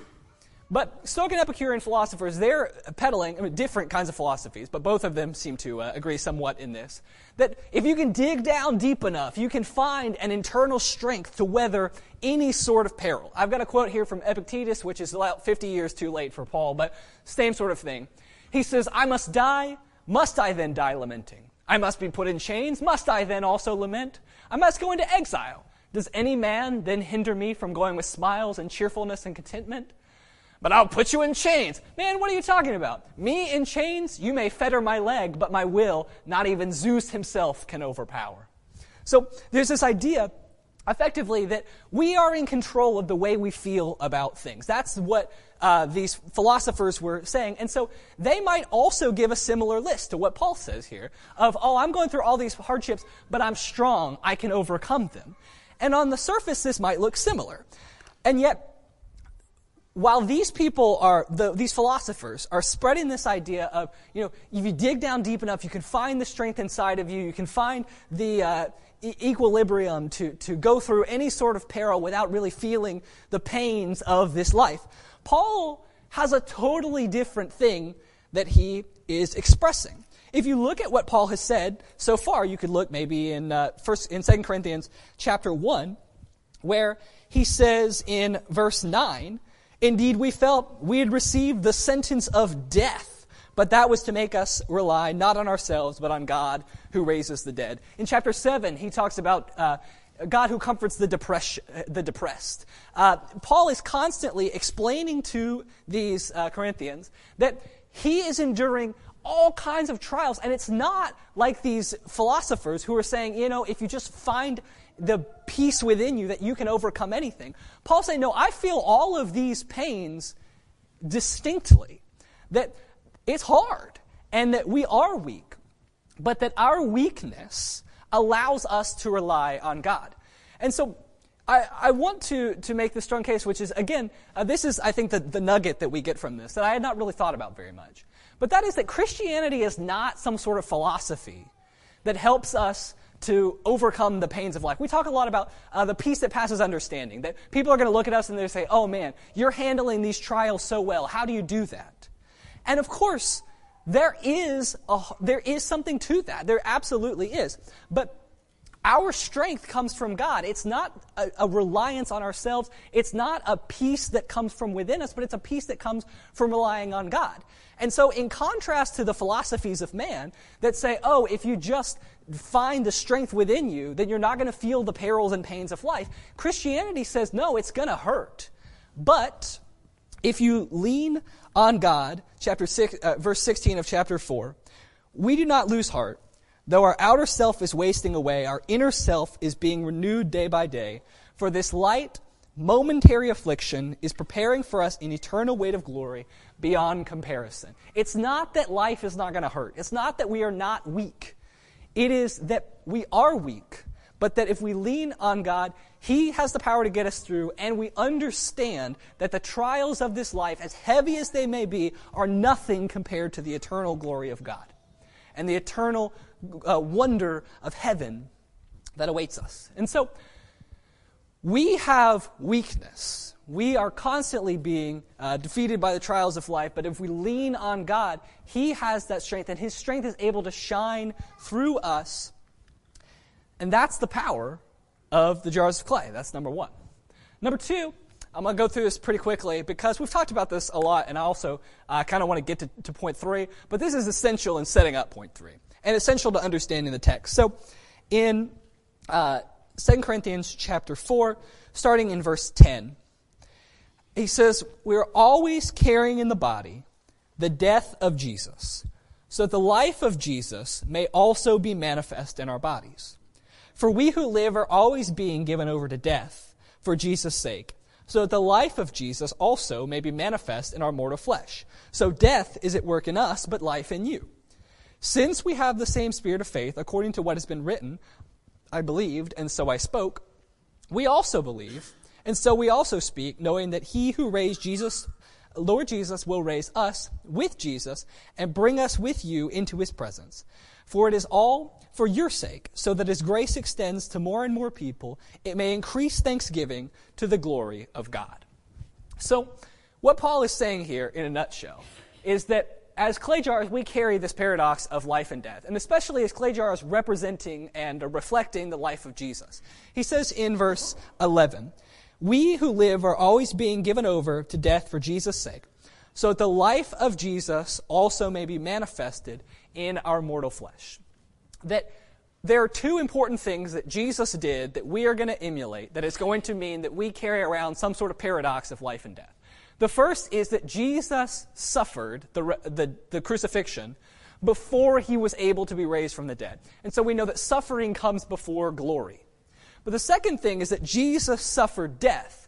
But 0.72 1.08
Stoic 1.08 1.32
and 1.32 1.42
Epicurean 1.42 1.80
philosophers, 1.82 2.38
they're 2.38 2.72
peddling 2.96 3.38
I 3.38 3.42
mean, 3.42 3.54
different 3.54 3.90
kinds 3.90 4.10
of 4.10 4.16
philosophies, 4.16 4.70
but 4.70 4.82
both 4.82 5.04
of 5.04 5.14
them 5.14 5.34
seem 5.34 5.58
to 5.58 5.82
uh, 5.82 5.92
agree 5.94 6.18
somewhat 6.18 6.60
in 6.60 6.72
this. 6.74 7.02
That 7.38 7.60
if 7.72 7.86
you 7.86 7.96
can 7.96 8.12
dig 8.12 8.44
down 8.44 8.78
deep 8.78 9.04
enough, 9.04 9.38
you 9.38 9.50
can 9.50 9.64
find 9.64 10.16
an 10.18 10.32
internal 10.32 10.80
strength 10.80 11.36
to 11.38 11.46
weather 11.46 11.92
any 12.22 12.52
sort 12.52 12.86
of 12.86 12.98
peril. 12.98 13.32
I've 13.36 13.52
got 13.52 13.62
a 13.62 13.66
quote 13.66 13.90
here 13.90 14.06
from 14.06 14.22
Epictetus, 14.26 14.84
which 14.84 15.02
is 15.02 15.14
about 15.14 15.46
50 15.46 15.68
years 15.68 15.94
too 15.94 16.12
late 16.12 16.34
for 16.34 16.46
Paul, 16.46 16.74
but 16.74 16.96
same 17.26 17.54
sort 17.54 17.72
of 17.72 17.80
thing. 17.80 18.08
He 18.52 18.64
says, 18.64 18.88
I 18.92 19.06
must 19.06 19.32
die. 19.32 19.78
Must 20.08 20.40
I 20.40 20.54
then 20.54 20.74
die 20.74 20.94
lamenting? 20.94 21.50
I 21.68 21.78
must 21.78 22.00
be 22.00 22.10
put 22.10 22.28
in 22.28 22.40
chains. 22.40 22.82
Must 22.82 23.10
I 23.10 23.24
then 23.24 23.44
also 23.44 23.76
lament? 23.76 24.20
I 24.52 24.58
must 24.58 24.80
go 24.80 24.92
into 24.92 25.12
exile. 25.14 25.66
Does 25.94 26.10
any 26.14 26.36
man 26.36 26.84
then 26.84 27.02
hinder 27.02 27.36
me 27.36 27.54
from 27.54 27.74
going 27.74 27.96
with 27.96 28.06
smiles 28.06 28.60
and 28.60 28.70
cheerfulness 28.70 29.26
and 29.26 29.36
contentment? 29.36 29.92
But 30.64 30.72
I'll 30.72 30.88
put 30.88 31.12
you 31.12 31.24
in 31.24 31.34
chains. 31.34 31.82
Man, 31.98 32.22
what 32.22 32.32
are 32.32 32.34
you 32.34 32.42
talking 32.42 32.74
about? 32.74 33.20
Me 33.20 33.54
in 33.54 33.66
chains? 33.66 34.18
You 34.18 34.34
may 34.34 34.48
fetter 34.48 34.80
my 34.80 35.00
leg, 35.00 35.38
but 35.38 35.52
my 35.52 35.66
will, 35.66 36.08
not 36.26 36.48
even 36.48 36.72
Zeus 36.72 37.10
himself 37.10 37.68
can 37.68 37.84
overpower. 37.84 38.48
So 39.04 39.28
there's 39.52 39.68
this 39.68 39.84
idea 39.84 40.32
effectively 40.88 41.46
that 41.48 41.66
we 41.92 42.16
are 42.16 42.34
in 42.34 42.46
control 42.46 42.98
of 42.98 43.10
the 43.10 43.16
way 43.16 43.36
we 43.36 43.52
feel 43.52 43.98
about 44.00 44.38
things. 44.38 44.66
That's 44.66 44.96
what 44.96 45.34
uh, 45.60 45.86
these 45.86 46.16
philosophers 46.16 47.02
were 47.02 47.26
saying. 47.26 47.58
And 47.60 47.70
so 47.70 47.90
they 48.18 48.40
might 48.40 48.66
also 48.72 49.12
give 49.12 49.32
a 49.32 49.36
similar 49.36 49.82
list 49.82 50.12
to 50.12 50.18
what 50.18 50.34
Paul 50.34 50.56
says 50.56 50.86
here 50.86 51.12
of, 51.36 51.58
oh, 51.62 51.76
I'm 51.76 51.92
going 51.92 52.08
through 52.08 52.24
all 52.24 52.38
these 52.38 52.54
hardships, 52.54 53.04
but 53.30 53.42
I'm 53.42 53.56
strong. 53.56 54.18
I 54.24 54.36
can 54.36 54.54
overcome 54.54 55.10
them. 55.14 55.36
And 55.82 55.94
on 55.94 56.10
the 56.10 56.18
surface, 56.18 56.64
this 56.64 56.80
might 56.80 57.02
look 57.02 57.18
similar. 57.18 57.66
And 58.24 58.40
yet, 58.40 58.73
while 59.94 60.22
these 60.22 60.50
people 60.50 60.98
are, 61.02 61.26
the, 61.30 61.52
these 61.54 61.72
philosophers 61.72 62.48
are 62.52 62.62
spreading 62.62 63.08
this 63.08 63.28
idea 63.28 63.66
of, 63.66 63.90
you 64.14 64.24
know, 64.24 64.32
if 64.52 64.66
you 64.66 64.72
dig 64.72 65.00
down 65.00 65.22
deep 65.22 65.44
enough, 65.44 65.64
you 65.64 65.70
can 65.70 65.82
find 65.82 66.20
the 66.20 66.26
strength 66.26 66.60
inside 66.60 67.00
of 67.00 67.10
you, 67.10 67.22
you 67.22 67.34
can 67.34 67.46
find 67.46 67.86
the 68.10 68.42
uh, 68.42 68.66
e- 69.02 69.14
equilibrium 69.22 70.10
to, 70.10 70.34
to 70.34 70.56
go 70.56 70.80
through 70.80 71.04
any 71.04 71.30
sort 71.30 71.56
of 71.56 71.70
peril 71.70 72.02
without 72.02 72.32
really 72.32 72.50
feeling 72.50 73.04
the 73.30 73.40
pains 73.40 74.02
of 74.02 74.34
this 74.34 74.54
life. 74.54 74.82
Paul 75.24 75.86
has 76.10 76.34
a 76.34 76.40
totally 76.40 77.08
different 77.08 77.54
thing 77.54 77.94
that 78.34 78.48
he 78.48 78.86
is 79.08 79.36
expressing. 79.36 80.04
If 80.32 80.48
you 80.48 80.60
look 80.60 80.82
at 80.82 80.92
what 80.92 81.06
Paul 81.06 81.28
has 81.28 81.40
said 81.40 81.84
so 81.98 82.18
far, 82.18 82.44
you 82.44 82.58
could 82.58 82.72
look 82.72 82.90
maybe 82.90 83.32
in 83.32 83.52
uh, 83.52 83.72
first 83.84 84.12
in 84.12 84.24
2 84.24 84.42
Corinthians 84.42 84.90
chapter 85.18 85.54
1, 85.54 85.98
where 86.62 86.98
he 87.30 87.44
says 87.44 88.04
in 88.08 88.40
verse 88.50 88.84
9, 88.84 89.40
Indeed, 89.84 90.16
we 90.16 90.32
felt 90.32 90.82
we 90.82 91.00
had 91.00 91.12
received 91.12 91.62
the 91.62 91.74
sentence 91.74 92.30
of 92.30 92.70
death, 92.70 93.28
but 93.54 93.72
that 93.72 93.90
was 93.90 94.04
to 94.04 94.14
make 94.14 94.34
us 94.34 94.62
rely 94.70 95.12
not 95.12 95.36
on 95.36 95.50
ourselves, 95.50 96.00
but 96.00 96.10
on 96.10 96.26
God 96.26 96.64
who 96.94 97.04
raises 97.04 97.44
the 97.44 97.52
dead. 97.52 97.82
In 97.98 98.06
chapter 98.06 98.32
7, 98.32 98.78
he 98.78 98.90
talks 98.90 99.18
about 99.18 99.52
uh, 99.60 99.80
God 100.30 100.50
who 100.50 100.58
comforts 100.58 100.96
the, 100.96 101.06
depress- 101.06 101.60
the 101.90 102.02
depressed. 102.02 102.66
Uh, 102.96 103.18
Paul 103.42 103.68
is 103.68 103.82
constantly 103.82 104.54
explaining 104.54 105.22
to 105.24 105.66
these 105.86 106.32
uh, 106.34 106.50
Corinthians 106.50 107.12
that 107.40 107.62
he 107.92 108.20
is 108.20 108.40
enduring 108.40 108.96
all 109.26 109.52
kinds 109.52 109.90
of 109.90 110.00
trials, 110.00 110.40
and 110.40 110.52
it's 110.52 110.70
not 110.70 111.18
like 111.36 111.62
these 111.62 111.96
philosophers 112.08 112.84
who 112.84 112.96
are 112.96 113.04
saying, 113.04 113.36
you 113.36 113.50
know, 113.50 113.64
if 113.64 113.82
you 113.82 113.88
just 113.88 114.14
find 114.14 114.62
the 115.00 115.20
peace 115.48 115.84
within 115.84 116.18
you 116.18 116.28
that 116.28 116.42
you 116.42 116.56
can 116.56 116.68
overcome 116.68 117.14
anything. 117.14 117.56
Paul 117.84 118.04
saying, 118.04 118.20
No, 118.20 118.32
I 118.34 118.52
feel 118.52 118.78
all 118.78 119.18
of 119.18 119.34
these 119.34 119.64
pains 119.64 120.36
distinctly. 121.06 122.02
That 122.52 122.76
it's 123.26 123.44
hard 123.44 124.00
and 124.32 124.54
that 124.54 124.68
we 124.68 124.86
are 124.86 125.18
weak, 125.18 125.56
but 126.20 126.40
that 126.40 126.54
our 126.58 126.82
weakness 126.84 127.84
allows 128.12 128.66
us 128.66 128.94
to 128.96 129.10
rely 129.10 129.60
on 129.62 129.82
God. 129.82 130.14
And 130.60 130.74
so 130.74 130.98
I, 131.48 131.66
I 131.82 131.92
want 131.92 132.22
to, 132.24 132.56
to 132.56 132.74
make 132.74 132.94
the 132.94 133.02
strong 133.02 133.24
case, 133.24 133.46
which 133.46 133.60
is, 133.60 133.72
again, 133.76 134.12
uh, 134.36 134.44
this 134.44 134.64
is, 134.66 134.80
I 134.80 134.92
think, 134.92 135.12
the, 135.12 135.20
the 135.20 135.42
nugget 135.42 135.80
that 135.80 135.90
we 135.90 136.02
get 136.02 136.20
from 136.20 136.38
this 136.38 136.54
that 136.54 136.64
I 136.64 136.74
had 136.74 136.82
not 136.82 136.98
really 136.98 137.14
thought 137.14 137.34
about 137.34 137.56
very 137.56 137.72
much. 137.72 138.06
But 138.40 138.50
that 138.50 138.64
is 138.64 138.76
that 138.76 138.88
Christianity 138.88 139.62
is 139.62 139.78
not 139.78 140.20
some 140.20 140.38
sort 140.38 140.58
of 140.58 140.66
philosophy 140.66 141.48
that 142.04 142.18
helps 142.18 142.56
us 142.56 142.96
to 143.22 143.58
overcome 143.66 144.20
the 144.20 144.28
pains 144.28 144.56
of 144.56 144.64
life. 144.64 144.80
We 144.80 144.88
talk 144.88 145.06
a 145.06 145.10
lot 145.12 145.28
about 145.28 145.52
uh, 145.72 145.86
the 145.86 145.96
peace 145.96 146.20
that 146.20 146.32
passes 146.32 146.60
understanding, 146.60 147.22
that 147.22 147.36
people 147.52 147.72
are 147.72 147.78
going 147.78 147.88
to 147.88 147.94
look 147.94 148.08
at 148.08 148.14
us 148.14 148.30
and 148.30 148.38
they 148.38 148.48
say, 148.48 148.66
oh 148.70 148.86
man, 148.86 149.14
you're 149.34 149.52
handling 149.52 150.02
these 150.02 150.20
trials 150.20 150.62
so 150.62 150.82
well. 150.82 151.08
How 151.08 151.26
do 151.26 151.32
you 151.32 151.42
do 151.42 151.66
that? 151.68 152.10
And 152.66 152.80
of 152.80 152.90
course, 152.90 153.42
there 153.88 154.16
is, 154.24 154.76
a, 154.90 155.02
there 155.22 155.40
is 155.40 155.64
something 155.64 156.00
to 156.00 156.22
that. 156.24 156.48
There 156.48 156.62
absolutely 156.64 157.34
is. 157.34 157.58
But 157.90 158.23
our 158.86 159.12
strength 159.12 159.68
comes 159.68 159.94
from 159.96 160.16
God. 160.16 160.44
It's 160.46 160.66
not 160.66 161.02
a, 161.16 161.32
a, 161.40 161.48
reliance 161.48 162.12
on 162.12 162.22
ourselves. 162.22 162.70
It's 162.92 163.14
not 163.14 163.42
a 163.46 163.56
peace 163.56 164.10
that 164.10 164.28
comes 164.28 164.52
from 164.52 164.74
within 164.74 165.02
us, 165.02 165.14
but 165.14 165.24
it's 165.24 165.34
a 165.34 165.40
peace 165.40 165.68
that 165.68 165.80
comes 165.80 166.06
from 166.34 166.52
relying 166.52 166.94
on 166.94 167.10
God. 167.10 167.44
And 167.80 167.92
so, 167.92 168.10
in 168.10 168.30
contrast 168.30 168.96
to 168.96 169.04
the 169.04 169.14
philosophies 169.14 169.82
of 169.82 169.94
man 169.94 170.32
that 170.62 170.76
say, 170.76 171.00
oh, 171.04 171.26
if 171.26 171.46
you 171.46 171.56
just 171.56 171.98
find 172.32 172.86
the 172.86 172.92
strength 172.92 173.34
within 173.34 173.70
you, 173.70 173.94
then 173.94 174.10
you're 174.10 174.20
not 174.20 174.38
going 174.38 174.48
to 174.48 174.58
feel 174.58 174.84
the 174.84 174.94
perils 174.94 175.32
and 175.32 175.44
pains 175.44 175.72
of 175.72 175.84
life, 175.84 176.08
Christianity 176.38 177.04
says, 177.04 177.34
no, 177.34 177.58
it's 177.58 177.72
going 177.72 177.88
to 177.90 177.96
hurt. 177.96 178.50
But 178.96 179.60
if 180.22 180.40
you 180.40 180.68
lean 180.72 181.22
on 181.56 181.80
God, 181.80 182.22
chapter 182.40 182.68
six, 182.68 182.94
uh, 182.96 183.16
verse 183.18 183.42
16 183.42 183.78
of 183.78 183.88
chapter 183.88 184.20
4, 184.20 184.56
we 185.14 185.36
do 185.36 185.46
not 185.46 185.68
lose 185.68 185.90
heart. 185.90 186.20
Though 186.66 186.84
our 186.84 186.96
outer 186.98 187.26
self 187.26 187.62
is 187.62 187.76
wasting 187.76 188.16
away, 188.16 188.46
our 188.46 188.62
inner 188.70 188.92
self 188.92 189.38
is 189.42 189.54
being 189.54 189.84
renewed 189.84 190.32
day 190.32 190.48
by 190.48 190.68
day. 190.68 191.02
For 191.36 191.50
this 191.50 191.74
light, 191.74 192.22
momentary 192.56 193.30
affliction 193.30 193.98
is 194.02 194.14
preparing 194.14 194.64
for 194.64 194.82
us 194.82 194.98
an 195.02 195.12
eternal 195.12 195.58
weight 195.58 195.76
of 195.76 195.84
glory 195.84 196.26
beyond 196.62 197.06
comparison. 197.06 197.76
It's 197.96 198.16
not 198.16 198.54
that 198.54 198.72
life 198.72 199.04
is 199.04 199.18
not 199.18 199.34
going 199.34 199.44
to 199.44 199.50
hurt. 199.50 199.74
It's 199.76 199.92
not 199.92 200.20
that 200.20 200.30
we 200.30 200.44
are 200.44 200.52
not 200.52 200.88
weak. 200.90 201.36
It 201.96 202.12
is 202.12 202.38
that 202.40 202.78
we 202.86 203.04
are 203.12 203.36
weak, 203.36 203.84
but 204.20 204.36
that 204.36 204.48
if 204.48 204.62
we 204.62 204.74
lean 204.74 205.14
on 205.20 205.44
God, 205.44 205.74
He 206.00 206.32
has 206.32 206.54
the 206.54 206.60
power 206.60 206.86
to 206.86 206.90
get 206.90 207.06
us 207.06 207.20
through, 207.20 207.52
and 207.58 207.78
we 207.78 207.92
understand 207.98 208.96
that 209.18 209.32
the 209.32 209.40
trials 209.40 210.00
of 210.00 210.16
this 210.16 210.34
life, 210.34 210.62
as 210.62 210.74
heavy 210.74 211.18
as 211.18 211.32
they 211.32 211.46
may 211.46 211.66
be, 211.66 211.92
are 212.14 212.26
nothing 212.26 212.88
compared 212.88 213.34
to 213.34 213.42
the 213.42 213.54
eternal 213.54 213.98
glory 213.98 214.30
of 214.30 214.42
God 214.42 214.73
and 215.36 215.48
the 215.48 215.56
eternal 215.56 216.14
uh, 216.68 216.80
wonder 216.80 217.44
of 217.62 217.74
heaven 217.74 218.30
that 218.98 219.10
awaits 219.10 219.38
us. 219.38 219.70
And 219.76 219.90
so, 219.90 220.10
we 221.42 221.76
have 221.78 222.30
weakness. 222.40 223.34
We 223.48 223.76
are 223.76 223.92
constantly 223.92 224.56
being 224.56 225.04
uh, 225.20 225.36
defeated 225.38 225.82
by 225.82 225.94
the 225.94 226.00
trials 226.00 226.38
of 226.38 226.48
life, 226.48 226.72
but 226.74 226.86
if 226.86 227.02
we 227.02 227.10
lean 227.10 227.56
on 227.56 227.84
God, 227.84 228.22
He 228.46 228.72
has 228.72 229.08
that 229.08 229.22
strength, 229.22 229.50
and 229.50 229.60
His 229.60 229.74
strength 229.74 230.06
is 230.06 230.16
able 230.20 230.44
to 230.44 230.52
shine 230.52 231.14
through 231.40 231.78
us. 231.80 232.32
And 233.60 233.72
that's 233.72 233.98
the 233.98 234.08
power 234.08 234.60
of 235.12 235.44
the 235.44 235.52
jars 235.52 235.82
of 235.82 235.86
clay. 235.86 236.10
That's 236.14 236.34
number 236.34 236.50
one. 236.50 236.72
Number 237.42 237.58
two, 237.58 237.94
I'm 238.36 238.44
going 238.44 238.56
to 238.56 238.64
go 238.64 238.68
through 238.68 238.84
this 238.84 238.98
pretty 238.98 239.20
quickly 239.20 239.62
because 239.62 240.00
we've 240.00 240.10
talked 240.10 240.32
about 240.32 240.50
this 240.50 240.72
a 240.74 240.80
lot, 240.80 241.06
and 241.08 241.18
I 241.18 241.22
also 241.22 241.62
uh, 241.88 242.04
kind 242.04 242.24
of 242.24 242.30
want 242.30 242.40
to 242.40 242.56
get 242.56 242.68
to, 242.84 242.94
point 242.94 243.16
three, 243.16 243.48
but 243.70 243.80
this 243.80 243.94
is 243.94 244.08
essential 244.08 244.58
in 244.58 244.66
setting 244.66 244.96
up 244.96 245.12
point 245.12 245.36
three 245.36 245.54
and 245.84 245.96
essential 245.96 246.32
to 246.32 246.40
understanding 246.40 246.92
the 246.92 247.00
text. 247.00 247.36
So, 247.36 247.54
in 248.10 248.50
uh, 249.08 249.42
2 249.78 250.02
Corinthians 250.02 250.54
chapter 250.56 250.96
4, 250.96 251.38
starting 251.74 252.10
in 252.10 252.22
verse 252.22 252.50
10, 252.50 252.96
he 254.16 254.26
says, 254.26 254.64
We're 254.84 255.08
always 255.14 255.70
carrying 255.70 256.18
in 256.18 256.28
the 256.28 256.36
body 256.36 256.84
the 257.38 257.50
death 257.50 257.96
of 258.02 258.16
Jesus, 258.16 258.86
so 259.30 259.44
that 259.44 259.52
the 259.52 259.60
life 259.60 260.02
of 260.02 260.18
Jesus 260.18 260.84
may 260.88 261.08
also 261.08 261.60
be 261.60 261.74
manifest 261.74 262.40
in 262.40 262.50
our 262.50 262.60
bodies. 262.60 263.18
For 263.76 263.92
we 263.92 264.12
who 264.12 264.26
live 264.28 264.56
are 264.56 264.70
always 264.70 265.12
being 265.12 265.46
given 265.46 265.68
over 265.68 265.88
to 265.88 265.98
death 265.98 266.54
for 266.82 266.96
Jesus' 266.96 267.36
sake, 267.36 267.74
so 268.06 268.22
that 268.22 268.30
the 268.30 268.42
life 268.42 268.78
of 268.78 268.94
Jesus 268.94 269.32
also 269.34 269.88
may 269.88 270.00
be 270.00 270.12
manifest 270.12 270.74
in 270.74 270.82
our 270.82 270.92
mortal 270.92 271.18
flesh. 271.18 271.66
So 271.92 272.12
death 272.12 272.58
is 272.62 272.76
at 272.76 272.86
work 272.86 273.08
in 273.08 273.18
us, 273.18 273.46
but 273.46 273.62
life 273.62 273.92
in 273.92 274.06
you. 274.06 274.30
Since 275.00 275.44
we 275.44 275.56
have 275.56 275.78
the 275.78 275.86
same 275.86 276.12
spirit 276.12 276.42
of 276.42 276.48
faith, 276.48 276.78
according 276.78 277.14
to 277.14 277.22
what 277.22 277.38
has 277.38 277.46
been 277.46 277.64
written, 277.64 278.00
I 278.72 278.82
believed, 278.82 279.34
and 279.38 279.52
so 279.52 279.70
I 279.70 279.78
spoke. 279.78 280.24
We 280.90 281.06
also 281.06 281.42
believe, 281.42 281.94
and 282.26 282.38
so 282.38 282.56
we 282.56 282.70
also 282.70 283.00
speak, 283.00 283.40
knowing 283.40 283.72
that 283.72 283.84
he 283.84 284.12
who 284.12 284.30
raised 284.30 284.62
Jesus, 284.62 285.08
Lord 285.56 285.88
Jesus, 285.88 286.26
will 286.26 286.42
raise 286.42 286.72
us 286.76 287.10
with 287.24 287.58
Jesus 287.58 288.06
and 288.38 288.54
bring 288.54 288.80
us 288.80 288.98
with 288.98 289.26
you 289.26 289.50
into 289.50 289.78
his 289.78 289.92
presence. 289.92 290.46
For 290.86 291.08
it 291.08 291.14
is 291.14 291.26
all 291.26 291.82
for 291.92 292.08
your 292.08 292.30
sake, 292.30 292.70
so 292.74 292.94
that 292.96 293.08
as 293.08 293.22
grace 293.22 293.56
extends 293.56 294.08
to 294.10 294.20
more 294.20 294.44
and 294.44 294.54
more 294.54 294.72
people, 294.72 295.20
it 295.46 295.56
may 295.56 295.74
increase 295.74 296.20
thanksgiving 296.20 296.90
to 297.18 297.28
the 297.28 297.38
glory 297.38 297.88
of 297.94 298.10
God. 298.10 298.46
So, 299.20 299.50
what 300.02 300.18
Paul 300.18 300.44
is 300.44 300.52
saying 300.52 300.86
here 300.86 301.08
in 301.08 301.24
a 301.24 301.30
nutshell 301.30 301.84
is 302.24 302.46
that 302.46 302.84
as 302.98 303.18
clay 303.18 303.42
jars, 303.42 303.70
we 303.70 303.84
carry 303.84 304.18
this 304.18 304.34
paradox 304.34 304.86
of 304.88 305.06
life 305.06 305.32
and 305.32 305.42
death, 305.42 305.66
and 305.66 305.76
especially 305.76 306.24
as 306.24 306.32
clay 306.32 306.54
jars 306.54 306.84
representing 306.84 307.70
and 307.74 308.14
reflecting 308.14 308.70
the 308.70 308.78
life 308.78 309.06
of 309.06 309.16
Jesus. 309.16 309.62
He 309.94 310.04
says 310.04 310.32
in 310.32 310.56
verse 310.56 310.96
11, 311.20 311.72
We 312.20 312.58
who 312.58 312.70
live 312.70 313.06
are 313.06 313.16
always 313.16 313.54
being 313.54 313.82
given 313.82 314.06
over 314.06 314.44
to 314.44 314.58
death 314.58 314.90
for 314.90 315.00
Jesus' 315.00 315.40
sake, 315.40 315.64
so 316.14 316.30
that 316.30 316.38
the 316.38 316.48
life 316.48 316.94
of 316.96 317.18
Jesus 317.18 317.82
also 317.88 318.30
may 318.30 318.46
be 318.46 318.60
manifested 318.60 319.44
in 319.76 319.98
our 320.00 320.22
mortal 320.22 320.50
flesh. 320.50 321.00
That 321.64 321.92
there 322.44 322.62
are 322.62 322.68
two 322.68 322.98
important 322.98 323.40
things 323.40 323.74
that 323.74 323.88
Jesus 323.88 324.34
did 324.34 324.74
that 324.74 324.86
we 324.86 325.06
are 325.06 325.14
going 325.14 325.30
to 325.30 325.42
emulate, 325.42 325.94
that 325.94 326.04
is 326.04 326.18
going 326.18 326.42
to 326.44 326.54
mean 326.54 326.82
that 326.82 326.94
we 326.94 327.12
carry 327.12 327.42
around 327.42 327.76
some 327.76 327.94
sort 327.94 328.12
of 328.12 328.18
paradox 328.18 328.72
of 328.72 328.82
life 328.82 329.06
and 329.06 329.16
death. 329.16 329.34
The 329.80 329.88
first 329.88 330.34
is 330.34 330.50
that 330.50 330.66
Jesus 330.66 331.48
suffered 331.54 332.28
the, 332.34 332.58
the, 332.64 332.94
the, 333.10 333.22
crucifixion 333.22 333.96
before 334.44 335.00
he 335.00 335.18
was 335.18 335.34
able 335.38 335.66
to 335.66 335.76
be 335.76 335.86
raised 335.86 336.16
from 336.16 336.28
the 336.28 336.36
dead. 336.36 336.60
And 336.84 336.94
so 336.94 337.02
we 337.02 337.14
know 337.14 337.26
that 337.26 337.40
suffering 337.40 337.94
comes 337.94 338.26
before 338.26 338.72
glory. 338.72 339.22
But 339.84 339.92
the 339.92 340.00
second 340.00 340.40
thing 340.40 340.62
is 340.62 340.70
that 340.70 340.84
Jesus 340.84 341.42
suffered 341.42 342.00
death 342.00 342.43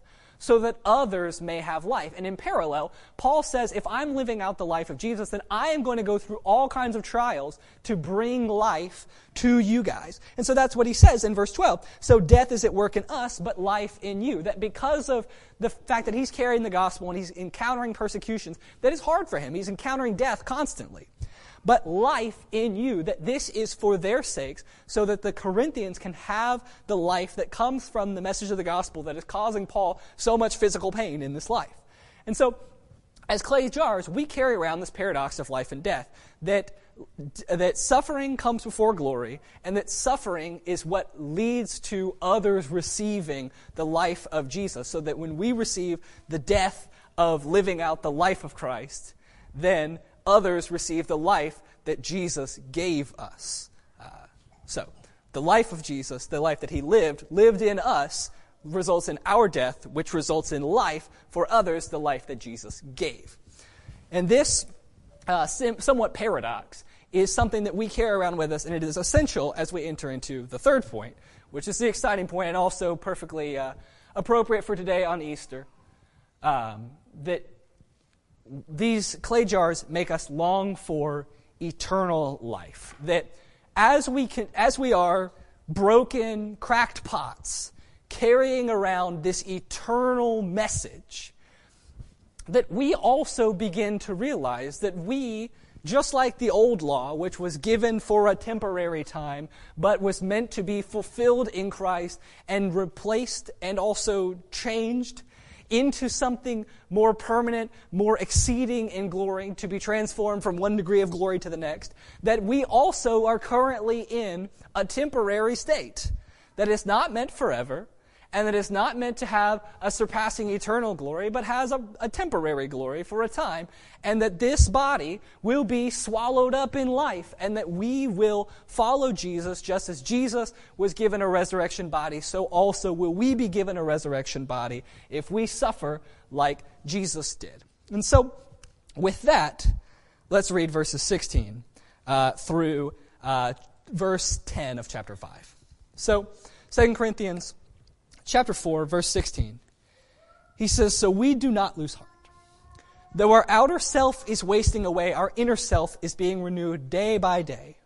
so 0.46 0.60
that 0.60 0.78
others 0.86 1.42
may 1.42 1.60
have 1.60 1.86
life. 1.86 2.14
And 2.16 2.28
in 2.28 2.38
parallel, 2.38 2.92
Paul 3.18 3.42
says, 3.42 3.72
if 3.72 3.88
I'm 3.88 4.14
living 4.14 4.42
out 4.42 4.60
the 4.60 4.66
life 4.66 4.92
of 4.92 5.00
Jesus, 5.00 5.32
then 5.32 5.42
I 5.50 5.70
am 5.70 5.82
going 5.82 5.98
to 5.98 6.04
go 6.04 6.20
through 6.20 6.40
all 6.44 6.70
kinds 6.70 6.96
of 6.96 7.02
trials 7.02 7.58
to 7.86 7.96
bring 7.96 8.48
life 8.48 9.08
to 9.36 9.58
you 9.58 9.82
guys. 9.82 10.20
And 10.38 10.46
so 10.46 10.54
that's 10.54 10.76
what 10.76 10.86
he 10.86 10.94
says 10.94 11.24
in 11.24 11.34
verse 11.34 11.52
12. 11.52 11.84
So 12.00 12.20
death 12.20 12.52
is 12.52 12.64
at 12.64 12.76
work 12.76 12.96
in 12.96 13.06
us, 13.10 13.40
but 13.40 13.60
life 13.60 13.98
in 14.04 14.22
you. 14.22 14.44
That 14.44 14.60
because 14.60 15.10
of 15.10 15.28
the 15.60 15.72
fact 15.72 16.06
that 16.06 16.14
he's 16.14 16.30
carrying 16.30 16.62
the 16.62 16.70
gospel 16.70 17.10
and 17.10 17.18
he's 17.18 17.32
encountering 17.32 17.96
persecutions, 17.96 18.60
that 18.82 18.94
is 18.94 19.00
hard 19.00 19.28
for 19.28 19.40
him. 19.40 19.56
He's 19.56 19.68
encountering 19.68 20.16
death 20.16 20.46
constantly 20.46 21.08
but 21.66 21.88
life 21.88 22.38
in 22.52 22.76
you, 22.76 23.02
that 23.04 23.26
this 23.26 23.50
is 23.50 23.74
for 23.74 23.98
their 23.98 24.22
sakes, 24.22 24.64
so 24.86 25.06
that 25.06 25.24
the 25.24 25.34
Corinthians 25.34 25.98
can 25.98 26.14
have 26.14 26.64
the 26.88 26.96
life 26.96 27.36
that 27.36 27.50
comes 27.50 27.90
from 27.90 28.14
the 28.14 28.22
message 28.22 28.52
of 28.52 28.58
the 28.58 28.64
gospel 28.64 29.04
that 29.04 29.18
is 29.18 29.24
causing 29.24 29.66
Paul 29.66 30.00
so 30.16 30.38
much 30.38 30.58
physical 30.58 30.92
pain 30.92 31.22
in 31.22 31.34
this 31.34 31.50
life. 31.50 31.82
And 32.28 32.38
so, 32.38 32.58
as 33.28 33.42
clay 33.42 33.70
jars, 33.70 34.08
we 34.08 34.26
carry 34.26 34.54
around 34.54 34.80
this 34.80 34.92
paradox 34.92 35.40
of 35.40 35.50
life 35.50 35.72
and 35.72 35.82
death 35.82 36.08
that, 36.44 36.78
that 37.50 37.78
suffering 37.78 38.38
comes 38.38 38.64
before 38.64 38.94
glory, 38.94 39.42
and 39.64 39.76
that 39.78 39.90
suffering 39.90 40.62
is 40.66 40.86
what 40.86 41.20
leads 41.20 41.80
to 41.80 42.16
others 42.22 42.70
receiving 42.70 43.52
the 43.74 43.86
life 43.86 44.28
of 44.32 44.48
Jesus, 44.48 44.88
so 44.88 45.02
that 45.02 45.18
when 45.18 45.38
we 45.38 45.52
receive 45.52 46.00
the 46.30 46.38
death 46.38 46.88
of 47.18 47.48
living 47.48 47.82
out 47.82 48.04
the 48.04 48.12
life 48.12 48.44
of 48.44 48.54
Christ, 48.54 49.16
then 49.56 50.00
others 50.26 50.72
receive 50.72 51.08
the 51.08 51.18
life 51.18 51.62
that 51.86 52.02
Jesus 52.02 52.60
gave 52.72 53.14
us. 53.18 53.70
Uh, 54.00 54.10
so, 54.66 54.90
the 55.34 55.42
life 55.42 55.72
of 55.72 55.84
Jesus, 55.84 56.28
the 56.28 56.40
life 56.40 56.62
that 56.62 56.70
he 56.70 56.82
lived, 56.82 57.26
lived 57.30 57.62
in 57.62 57.80
us, 57.80 58.32
results 58.64 59.10
in 59.10 59.20
our 59.26 59.48
death, 59.48 59.86
which 59.86 60.14
results 60.14 60.52
in 60.52 60.62
life 60.62 61.10
for 61.30 61.50
others, 61.52 61.90
the 61.90 62.00
life 62.00 62.28
that 62.28 62.40
Jesus 62.40 62.82
gave. 62.96 63.38
And 64.12 64.28
this 64.28 64.66
uh, 65.28 65.46
sim- 65.46 65.80
somewhat 65.80 66.14
paradox 66.14 66.84
is 67.12 67.34
something 67.34 67.66
that 67.66 67.76
we 67.76 67.88
carry 67.88 68.12
around 68.12 68.38
with 68.38 68.52
us, 68.52 68.66
and 68.66 68.74
it 68.74 68.84
is 68.84 68.98
essential 68.98 69.54
as 69.58 69.72
we 69.72 69.86
enter 69.86 70.10
into 70.12 70.46
the 70.48 70.60
third 70.60 70.86
point, 70.86 71.16
which 71.52 71.68
is 71.68 71.78
the 71.78 71.88
exciting 71.88 72.28
point 72.28 72.50
and 72.50 72.58
also 72.58 72.96
perfectly 72.96 73.58
uh, 73.58 73.74
appropriate 74.16 74.64
for 74.64 74.76
today 74.76 75.06
on 75.06 75.22
Easter. 75.22 75.68
Um, 76.44 76.92
that 77.24 77.50
these 78.70 79.18
clay 79.22 79.46
jars 79.46 79.86
make 79.90 80.12
us 80.12 80.30
long 80.30 80.76
for 80.76 81.28
eternal 81.62 82.40
life. 82.42 82.96
That 83.04 83.32
as 83.76 84.08
we, 84.08 84.28
can, 84.28 84.48
as 84.54 84.78
we 84.78 84.94
are 84.94 85.32
broken, 85.68 86.58
cracked 86.58 87.04
pots, 87.04 87.72
carrying 88.10 88.70
around 88.70 89.24
this 89.24 89.48
eternal 89.48 90.42
message, 90.42 91.34
that 92.48 92.72
we 92.72 92.94
also 92.94 93.52
begin 93.52 93.98
to 94.00 94.14
realize 94.14 94.80
that 94.80 94.96
we, 94.96 95.50
just 95.84 96.14
like 96.14 96.38
the 96.38 96.52
old 96.52 96.84
law, 96.84 97.16
which 97.16 97.40
was 97.40 97.58
given 97.58 98.00
for 98.00 98.28
a 98.28 98.36
temporary 98.36 99.04
time, 99.04 99.50
but 99.78 100.02
was 100.02 100.22
meant 100.22 100.52
to 100.52 100.64
be 100.64 100.84
fulfilled 100.84 101.48
in 101.48 101.72
Christ 101.72 102.20
and 102.48 102.76
replaced 102.76 103.50
and 103.62 103.80
also 103.80 104.38
changed 104.52 105.24
into 105.70 106.10
something 106.10 106.66
more 106.90 107.14
permanent, 107.14 107.72
more 107.92 108.18
exceeding 108.18 108.90
in 108.90 109.10
glory, 109.10 109.54
to 109.56 109.68
be 109.68 109.80
transformed 109.80 110.44
from 110.44 110.58
one 110.58 110.78
degree 110.78 111.02
of 111.02 111.10
glory 111.10 111.40
to 111.40 111.50
the 111.50 111.58
next, 111.58 111.94
that 112.24 112.44
we 112.44 112.64
also 112.66 113.26
are 113.26 113.40
currently 113.40 114.02
in 114.02 114.50
a 114.76 114.86
temporary 114.86 115.56
state 115.56 116.12
that 116.56 116.68
is 116.68 116.86
not 116.86 117.12
meant 117.12 117.32
forever, 117.32 117.88
and 118.34 118.48
that 118.48 118.56
is 118.56 118.70
not 118.70 118.98
meant 118.98 119.18
to 119.18 119.26
have 119.26 119.62
a 119.82 119.90
surpassing 119.90 120.50
eternal 120.50 120.94
glory, 120.96 121.30
but 121.30 121.44
has 121.44 121.72
a, 121.72 121.82
a, 122.00 122.10
temporary 122.10 122.68
glory 122.68 123.04
for 123.04 123.24
a 123.24 123.30
time, 123.30 123.68
and 124.04 124.22
that 124.22 124.40
this 124.40 124.68
body 124.68 125.22
will 125.42 125.64
be 125.64 125.90
swallowed 125.90 126.54
up 126.54 126.76
in 126.76 126.88
life, 126.88 127.34
and 127.40 127.58
that 127.58 127.70
we 127.70 128.08
will 128.08 128.50
follow 128.68 129.12
Jesus 129.12 129.62
just 129.62 129.90
as 129.90 130.02
Jesus 130.02 130.54
was 130.78 130.94
given 130.94 131.22
a 131.22 131.28
resurrection 131.28 131.90
body, 131.90 132.22
so 132.22 132.46
also 132.46 132.92
will 132.92 133.14
we 133.14 133.36
be 133.36 133.48
given 133.48 133.78
a 133.78 133.84
resurrection 133.84 134.46
body 134.46 134.84
if 135.10 135.32
we 135.32 135.46
suffer 135.46 136.02
like 136.32 136.60
Jesus 136.86 137.36
did. 137.36 137.64
And 137.92 138.04
so, 138.04 138.34
with 138.96 139.22
that, 139.24 139.68
let's 140.30 140.52
read 140.52 140.72
verses 140.72 141.02
16 141.04 141.64
uh, 142.08 142.32
through 142.32 142.94
uh, 143.24 143.54
verse 143.92 144.40
10 144.46 144.80
of 144.80 144.88
chapter 144.88 145.16
5. 145.16 145.56
So, 145.96 146.28
2 146.72 146.94
Corinthians 146.94 147.54
chapter 148.26 148.54
4, 148.54 148.86
verse 148.86 149.08
16. 149.08 149.60
He 150.58 150.68
says, 150.68 150.98
So 150.98 151.10
we 151.10 151.36
do 151.36 151.52
not 151.52 151.78
lose 151.78 151.94
heart. 151.94 152.10
Though 153.14 153.32
our 153.32 153.46
outer 153.48 153.80
self 153.80 154.28
is 154.28 154.44
wasting 154.44 154.86
away, 154.86 155.14
our 155.14 155.32
inner 155.38 155.56
self 155.56 155.98
is 156.02 156.16
being 156.16 156.44
renewed 156.44 156.90
day 156.90 157.18
by 157.18 157.44
day. 157.44 157.78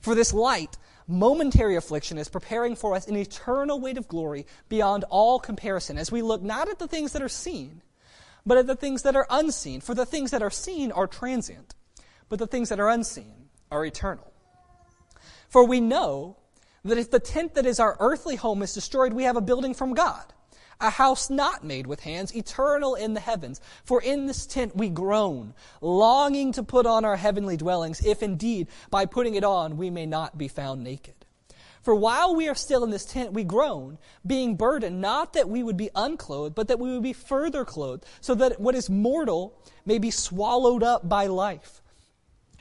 For 0.00 0.14
this 0.14 0.32
light, 0.32 0.78
momentary 1.06 1.76
affliction 1.76 2.16
is 2.16 2.28
preparing 2.28 2.74
for 2.74 2.94
us 2.94 3.06
an 3.06 3.16
eternal 3.16 3.80
weight 3.80 3.98
of 3.98 4.08
glory 4.08 4.46
beyond 4.68 5.04
all 5.10 5.38
comparison 5.38 5.98
as 5.98 6.10
we 6.10 6.22
look 6.22 6.42
not 6.42 6.70
at 6.70 6.78
the 6.78 6.88
things 6.88 7.12
that 7.12 7.22
are 7.22 7.28
seen, 7.28 7.82
but 8.46 8.56
at 8.56 8.66
the 8.66 8.76
things 8.76 9.02
that 9.02 9.14
are 9.14 9.26
unseen. 9.28 9.80
For 9.80 9.94
the 9.94 10.06
things 10.06 10.30
that 10.30 10.42
are 10.42 10.50
seen 10.50 10.90
are 10.90 11.06
transient, 11.06 11.74
but 12.28 12.38
the 12.38 12.46
things 12.46 12.70
that 12.70 12.80
are 12.80 12.88
unseen 12.88 13.50
are 13.70 13.84
eternal. 13.84 14.32
For 15.48 15.66
we 15.66 15.80
know 15.80 16.38
that 16.84 16.98
if 16.98 17.10
the 17.10 17.20
tent 17.20 17.54
that 17.54 17.66
is 17.66 17.78
our 17.78 17.96
earthly 18.00 18.36
home 18.36 18.62
is 18.62 18.74
destroyed, 18.74 19.12
we 19.12 19.24
have 19.24 19.36
a 19.36 19.40
building 19.40 19.74
from 19.74 19.94
God, 19.94 20.24
a 20.80 20.90
house 20.90 21.30
not 21.30 21.64
made 21.64 21.86
with 21.86 22.00
hands, 22.00 22.34
eternal 22.34 22.94
in 22.94 23.14
the 23.14 23.20
heavens. 23.20 23.60
For 23.84 24.02
in 24.02 24.26
this 24.26 24.46
tent 24.46 24.74
we 24.74 24.88
groan, 24.88 25.54
longing 25.80 26.52
to 26.52 26.62
put 26.62 26.86
on 26.86 27.04
our 27.04 27.16
heavenly 27.16 27.56
dwellings, 27.56 28.04
if 28.04 28.22
indeed 28.22 28.66
by 28.90 29.06
putting 29.06 29.34
it 29.34 29.44
on 29.44 29.76
we 29.76 29.90
may 29.90 30.06
not 30.06 30.36
be 30.36 30.48
found 30.48 30.82
naked. 30.82 31.14
For 31.82 31.94
while 31.96 32.36
we 32.36 32.48
are 32.48 32.54
still 32.54 32.84
in 32.84 32.90
this 32.90 33.04
tent, 33.04 33.32
we 33.32 33.42
groan, 33.42 33.98
being 34.24 34.54
burdened, 34.54 35.00
not 35.00 35.32
that 35.32 35.48
we 35.48 35.64
would 35.64 35.76
be 35.76 35.90
unclothed, 35.96 36.54
but 36.54 36.68
that 36.68 36.78
we 36.78 36.92
would 36.92 37.02
be 37.02 37.12
further 37.12 37.64
clothed, 37.64 38.06
so 38.20 38.36
that 38.36 38.60
what 38.60 38.76
is 38.76 38.88
mortal 38.88 39.58
may 39.84 39.98
be 39.98 40.12
swallowed 40.12 40.84
up 40.84 41.08
by 41.08 41.26
life. 41.26 41.81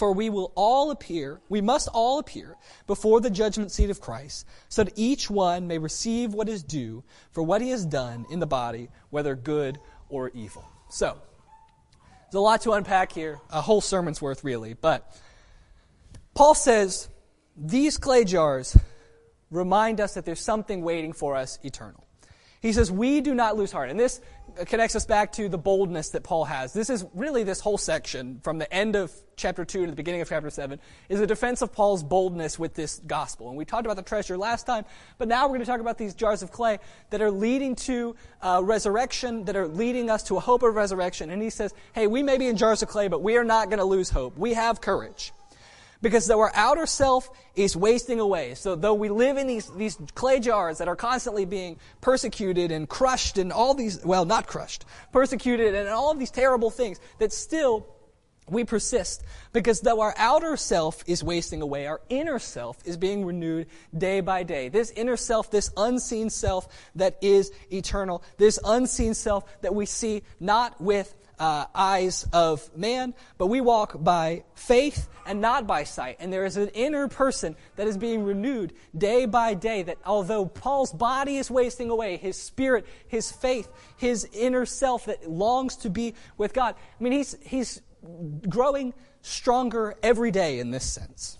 For 0.00 0.14
we 0.14 0.30
will 0.30 0.50
all 0.54 0.90
appear, 0.92 1.42
we 1.50 1.60
must 1.60 1.86
all 1.92 2.20
appear 2.20 2.56
before 2.86 3.20
the 3.20 3.28
judgment 3.28 3.70
seat 3.70 3.90
of 3.90 4.00
Christ, 4.00 4.46
so 4.70 4.82
that 4.82 4.94
each 4.96 5.28
one 5.28 5.66
may 5.66 5.76
receive 5.76 6.32
what 6.32 6.48
is 6.48 6.62
due 6.62 7.04
for 7.32 7.42
what 7.42 7.60
he 7.60 7.68
has 7.68 7.84
done 7.84 8.24
in 8.30 8.40
the 8.40 8.46
body, 8.46 8.88
whether 9.10 9.36
good 9.36 9.78
or 10.08 10.30
evil. 10.30 10.66
So, 10.88 11.18
there's 12.32 12.38
a 12.38 12.40
lot 12.40 12.62
to 12.62 12.72
unpack 12.72 13.12
here, 13.12 13.40
a 13.50 13.60
whole 13.60 13.82
sermon's 13.82 14.22
worth, 14.22 14.42
really. 14.42 14.72
But 14.72 15.14
Paul 16.32 16.54
says 16.54 17.10
these 17.54 17.98
clay 17.98 18.24
jars 18.24 18.74
remind 19.50 20.00
us 20.00 20.14
that 20.14 20.24
there's 20.24 20.40
something 20.40 20.80
waiting 20.80 21.12
for 21.12 21.36
us 21.36 21.58
eternal. 21.62 22.06
He 22.62 22.72
says, 22.72 22.90
We 22.90 23.20
do 23.20 23.34
not 23.34 23.58
lose 23.58 23.70
heart. 23.70 23.90
And 23.90 24.00
this 24.00 24.22
connects 24.66 24.96
us 24.96 25.06
back 25.06 25.32
to 25.32 25.48
the 25.48 25.58
boldness 25.58 26.10
that 26.10 26.22
Paul 26.22 26.44
has. 26.44 26.72
This 26.72 26.90
is 26.90 27.04
really 27.14 27.42
this 27.42 27.60
whole 27.60 27.78
section 27.78 28.40
from 28.42 28.58
the 28.58 28.72
end 28.72 28.96
of 28.96 29.12
chapter 29.36 29.64
2 29.64 29.86
to 29.86 29.90
the 29.90 29.96
beginning 29.96 30.20
of 30.20 30.28
chapter 30.28 30.50
7 30.50 30.78
is 31.08 31.20
a 31.20 31.26
defense 31.26 31.62
of 31.62 31.72
Paul's 31.72 32.02
boldness 32.02 32.58
with 32.58 32.74
this 32.74 33.00
gospel. 33.06 33.48
And 33.48 33.56
we 33.56 33.64
talked 33.64 33.86
about 33.86 33.96
the 33.96 34.02
treasure 34.02 34.36
last 34.36 34.66
time, 34.66 34.84
but 35.18 35.28
now 35.28 35.44
we're 35.44 35.56
going 35.56 35.60
to 35.60 35.66
talk 35.66 35.80
about 35.80 35.98
these 35.98 36.14
jars 36.14 36.42
of 36.42 36.52
clay 36.52 36.78
that 37.10 37.22
are 37.22 37.30
leading 37.30 37.74
to 37.76 38.14
uh, 38.42 38.60
resurrection, 38.62 39.44
that 39.46 39.56
are 39.56 39.66
leading 39.66 40.10
us 40.10 40.22
to 40.24 40.36
a 40.36 40.40
hope 40.40 40.62
of 40.62 40.74
resurrection. 40.74 41.30
And 41.30 41.42
he 41.42 41.50
says, 41.50 41.72
hey, 41.94 42.06
we 42.06 42.22
may 42.22 42.36
be 42.36 42.46
in 42.46 42.56
jars 42.56 42.82
of 42.82 42.88
clay, 42.88 43.08
but 43.08 43.22
we 43.22 43.36
are 43.36 43.44
not 43.44 43.68
going 43.68 43.78
to 43.78 43.84
lose 43.84 44.10
hope. 44.10 44.36
We 44.36 44.54
have 44.54 44.80
courage. 44.80 45.32
Because 46.02 46.26
though 46.26 46.40
our 46.40 46.52
outer 46.54 46.86
self 46.86 47.30
is 47.54 47.76
wasting 47.76 48.20
away, 48.20 48.54
so 48.54 48.74
though 48.74 48.94
we 48.94 49.10
live 49.10 49.36
in 49.36 49.46
these, 49.46 49.70
these 49.76 49.98
clay 50.14 50.40
jars 50.40 50.78
that 50.78 50.88
are 50.88 50.96
constantly 50.96 51.44
being 51.44 51.78
persecuted 52.00 52.72
and 52.72 52.88
crushed 52.88 53.36
and 53.36 53.52
all 53.52 53.74
these, 53.74 54.04
well, 54.04 54.24
not 54.24 54.46
crushed, 54.46 54.86
persecuted 55.12 55.74
and 55.74 55.88
all 55.88 56.10
of 56.10 56.18
these 56.18 56.30
terrible 56.30 56.70
things, 56.70 56.98
that 57.18 57.32
still 57.32 57.86
we 58.48 58.64
persist. 58.64 59.22
Because 59.52 59.80
though 59.80 60.00
our 60.00 60.14
outer 60.16 60.56
self 60.56 61.04
is 61.06 61.22
wasting 61.22 61.62
away, 61.62 61.86
our 61.86 62.00
inner 62.08 62.38
self 62.38 62.78
is 62.84 62.96
being 62.96 63.24
renewed 63.24 63.66
day 63.96 64.20
by 64.20 64.42
day. 64.42 64.68
This 64.68 64.90
inner 64.92 65.16
self, 65.16 65.50
this 65.50 65.70
unseen 65.76 66.30
self 66.30 66.68
that 66.94 67.16
is 67.20 67.52
eternal, 67.72 68.22
this 68.38 68.58
unseen 68.64 69.14
self 69.14 69.44
that 69.62 69.74
we 69.74 69.86
see 69.86 70.22
not 70.40 70.80
with 70.80 71.14
uh, 71.40 71.64
eyes 71.74 72.28
of 72.32 72.76
man, 72.76 73.14
but 73.38 73.46
we 73.46 73.60
walk 73.62 74.04
by 74.04 74.44
faith 74.54 75.08
and 75.26 75.40
not 75.40 75.66
by 75.66 75.84
sight. 75.84 76.18
And 76.20 76.30
there 76.30 76.44
is 76.44 76.58
an 76.58 76.68
inner 76.68 77.08
person 77.08 77.56
that 77.76 77.88
is 77.88 77.96
being 77.96 78.22
renewed 78.22 78.74
day 78.96 79.24
by 79.24 79.54
day. 79.54 79.82
That 79.82 79.96
although 80.04 80.44
Paul's 80.44 80.92
body 80.92 81.38
is 81.38 81.50
wasting 81.50 81.88
away, 81.88 82.18
his 82.18 82.36
spirit, 82.40 82.86
his 83.08 83.32
faith, 83.32 83.68
his 83.96 84.28
inner 84.32 84.66
self 84.66 85.06
that 85.06 85.28
longs 85.28 85.76
to 85.76 85.90
be 85.90 86.14
with 86.36 86.52
God. 86.52 86.74
I 86.78 87.02
mean, 87.02 87.14
he's, 87.14 87.36
he's 87.42 87.80
growing 88.48 88.92
stronger 89.22 89.96
every 90.02 90.30
day 90.30 90.58
in 90.58 90.70
this 90.70 90.84
sense. 90.84 91.38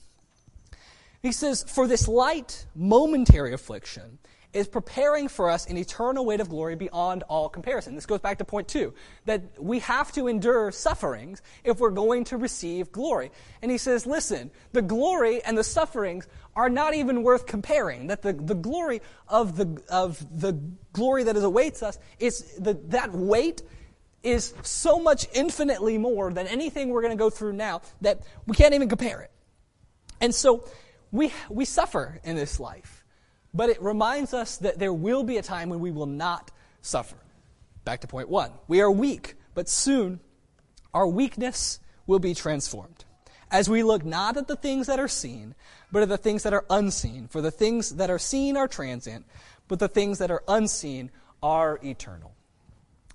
He 1.23 1.33
says, 1.33 1.63
For 1.63 1.87
this 1.87 2.09
light, 2.09 2.65
momentary 2.75 3.53
affliction 3.53 4.19
is 4.53 4.67
preparing 4.67 5.29
for 5.29 5.49
us 5.49 5.67
an 5.67 5.77
eternal 5.77 6.25
weight 6.25 6.41
of 6.41 6.49
glory 6.49 6.75
beyond 6.75 7.23
all 7.29 7.49
comparison. 7.49 7.95
This 7.95 8.07
goes 8.07 8.21
back 8.21 8.39
to 8.39 8.45
point 8.45 8.67
two, 8.67 8.95
that 9.27 9.43
we 9.59 9.79
have 9.81 10.11
to 10.13 10.27
endure 10.27 10.73
sufferings 10.73 11.41
if 11.63 11.79
we're 11.79 11.91
going 11.91 12.25
to 12.25 12.37
receive 12.37 12.91
glory. 12.91 13.31
And 13.63 13.71
he 13.71 13.79
says, 13.79 14.07
listen, 14.07 14.51
the 14.73 14.83
glory 14.83 15.43
and 15.45 15.57
the 15.57 15.65
sufferings 15.65 16.27
are 16.57 16.69
not 16.69 16.95
even 16.95 17.23
worth 17.23 17.47
comparing. 17.47 18.09
That 18.09 18.23
the, 18.23 18.33
the 18.33 18.57
glory 18.57 19.03
of 19.29 19.57
the, 19.57 19.81
of 19.89 20.41
the 20.41 20.59
glory 20.93 21.25
that 21.25 21.37
is 21.37 21.45
awaits 21.45 21.83
us 21.83 21.99
is 22.19 22.55
the, 22.59 22.75
that 22.89 23.13
weight 23.13 23.63
is 24.23 24.53
so 24.63 24.99
much 24.99 25.27
infinitely 25.33 25.97
more 25.97 26.33
than 26.33 26.47
anything 26.47 26.91
we're 26.91 27.03
going 27.03 27.17
to 27.17 27.23
go 27.23 27.31
through 27.31 27.53
now 27.53 27.83
that 28.01 28.21
we 28.47 28.55
can't 28.55 28.75
even 28.75 28.89
compare 28.89 29.21
it. 29.23 29.31
And 30.21 30.35
so 30.35 30.65
we, 31.11 31.33
we 31.49 31.65
suffer 31.65 32.21
in 32.25 32.37
this 32.37 32.61
life, 32.61 33.00
but 33.53 33.71
it 33.71 33.83
reminds 33.83 34.35
us 34.35 34.57
that 34.59 34.79
there 34.79 34.93
will 34.93 35.23
be 35.23 35.37
a 35.37 35.43
time 35.43 35.69
when 35.69 35.81
we 35.81 35.91
will 35.91 36.07
not 36.07 36.51
suffer. 36.83 37.17
Back 37.85 38.01
to 38.03 38.07
point 38.07 38.29
one. 38.29 38.53
We 38.69 38.81
are 38.81 38.91
weak, 38.91 39.35
but 39.55 39.69
soon 39.69 40.21
our 40.93 41.07
weakness 41.07 41.81
will 42.07 42.19
be 42.19 42.35
transformed. 42.35 43.05
As 43.51 43.69
we 43.69 43.83
look 43.83 44.05
not 44.05 44.37
at 44.37 44.47
the 44.47 44.57
things 44.57 44.87
that 44.87 45.01
are 45.01 45.09
seen, 45.09 45.55
but 45.91 46.03
at 46.03 46.09
the 46.09 46.19
things 46.19 46.45
that 46.45 46.53
are 46.53 46.65
unseen. 46.71 47.27
For 47.29 47.41
the 47.41 47.51
things 47.51 47.97
that 47.97 48.11
are 48.11 48.19
seen 48.19 48.57
are 48.57 48.69
transient, 48.69 49.27
but 49.67 49.79
the 49.81 49.89
things 49.89 50.19
that 50.19 50.31
are 50.31 50.45
unseen 50.47 51.11
are 51.43 51.81
eternal 51.83 52.35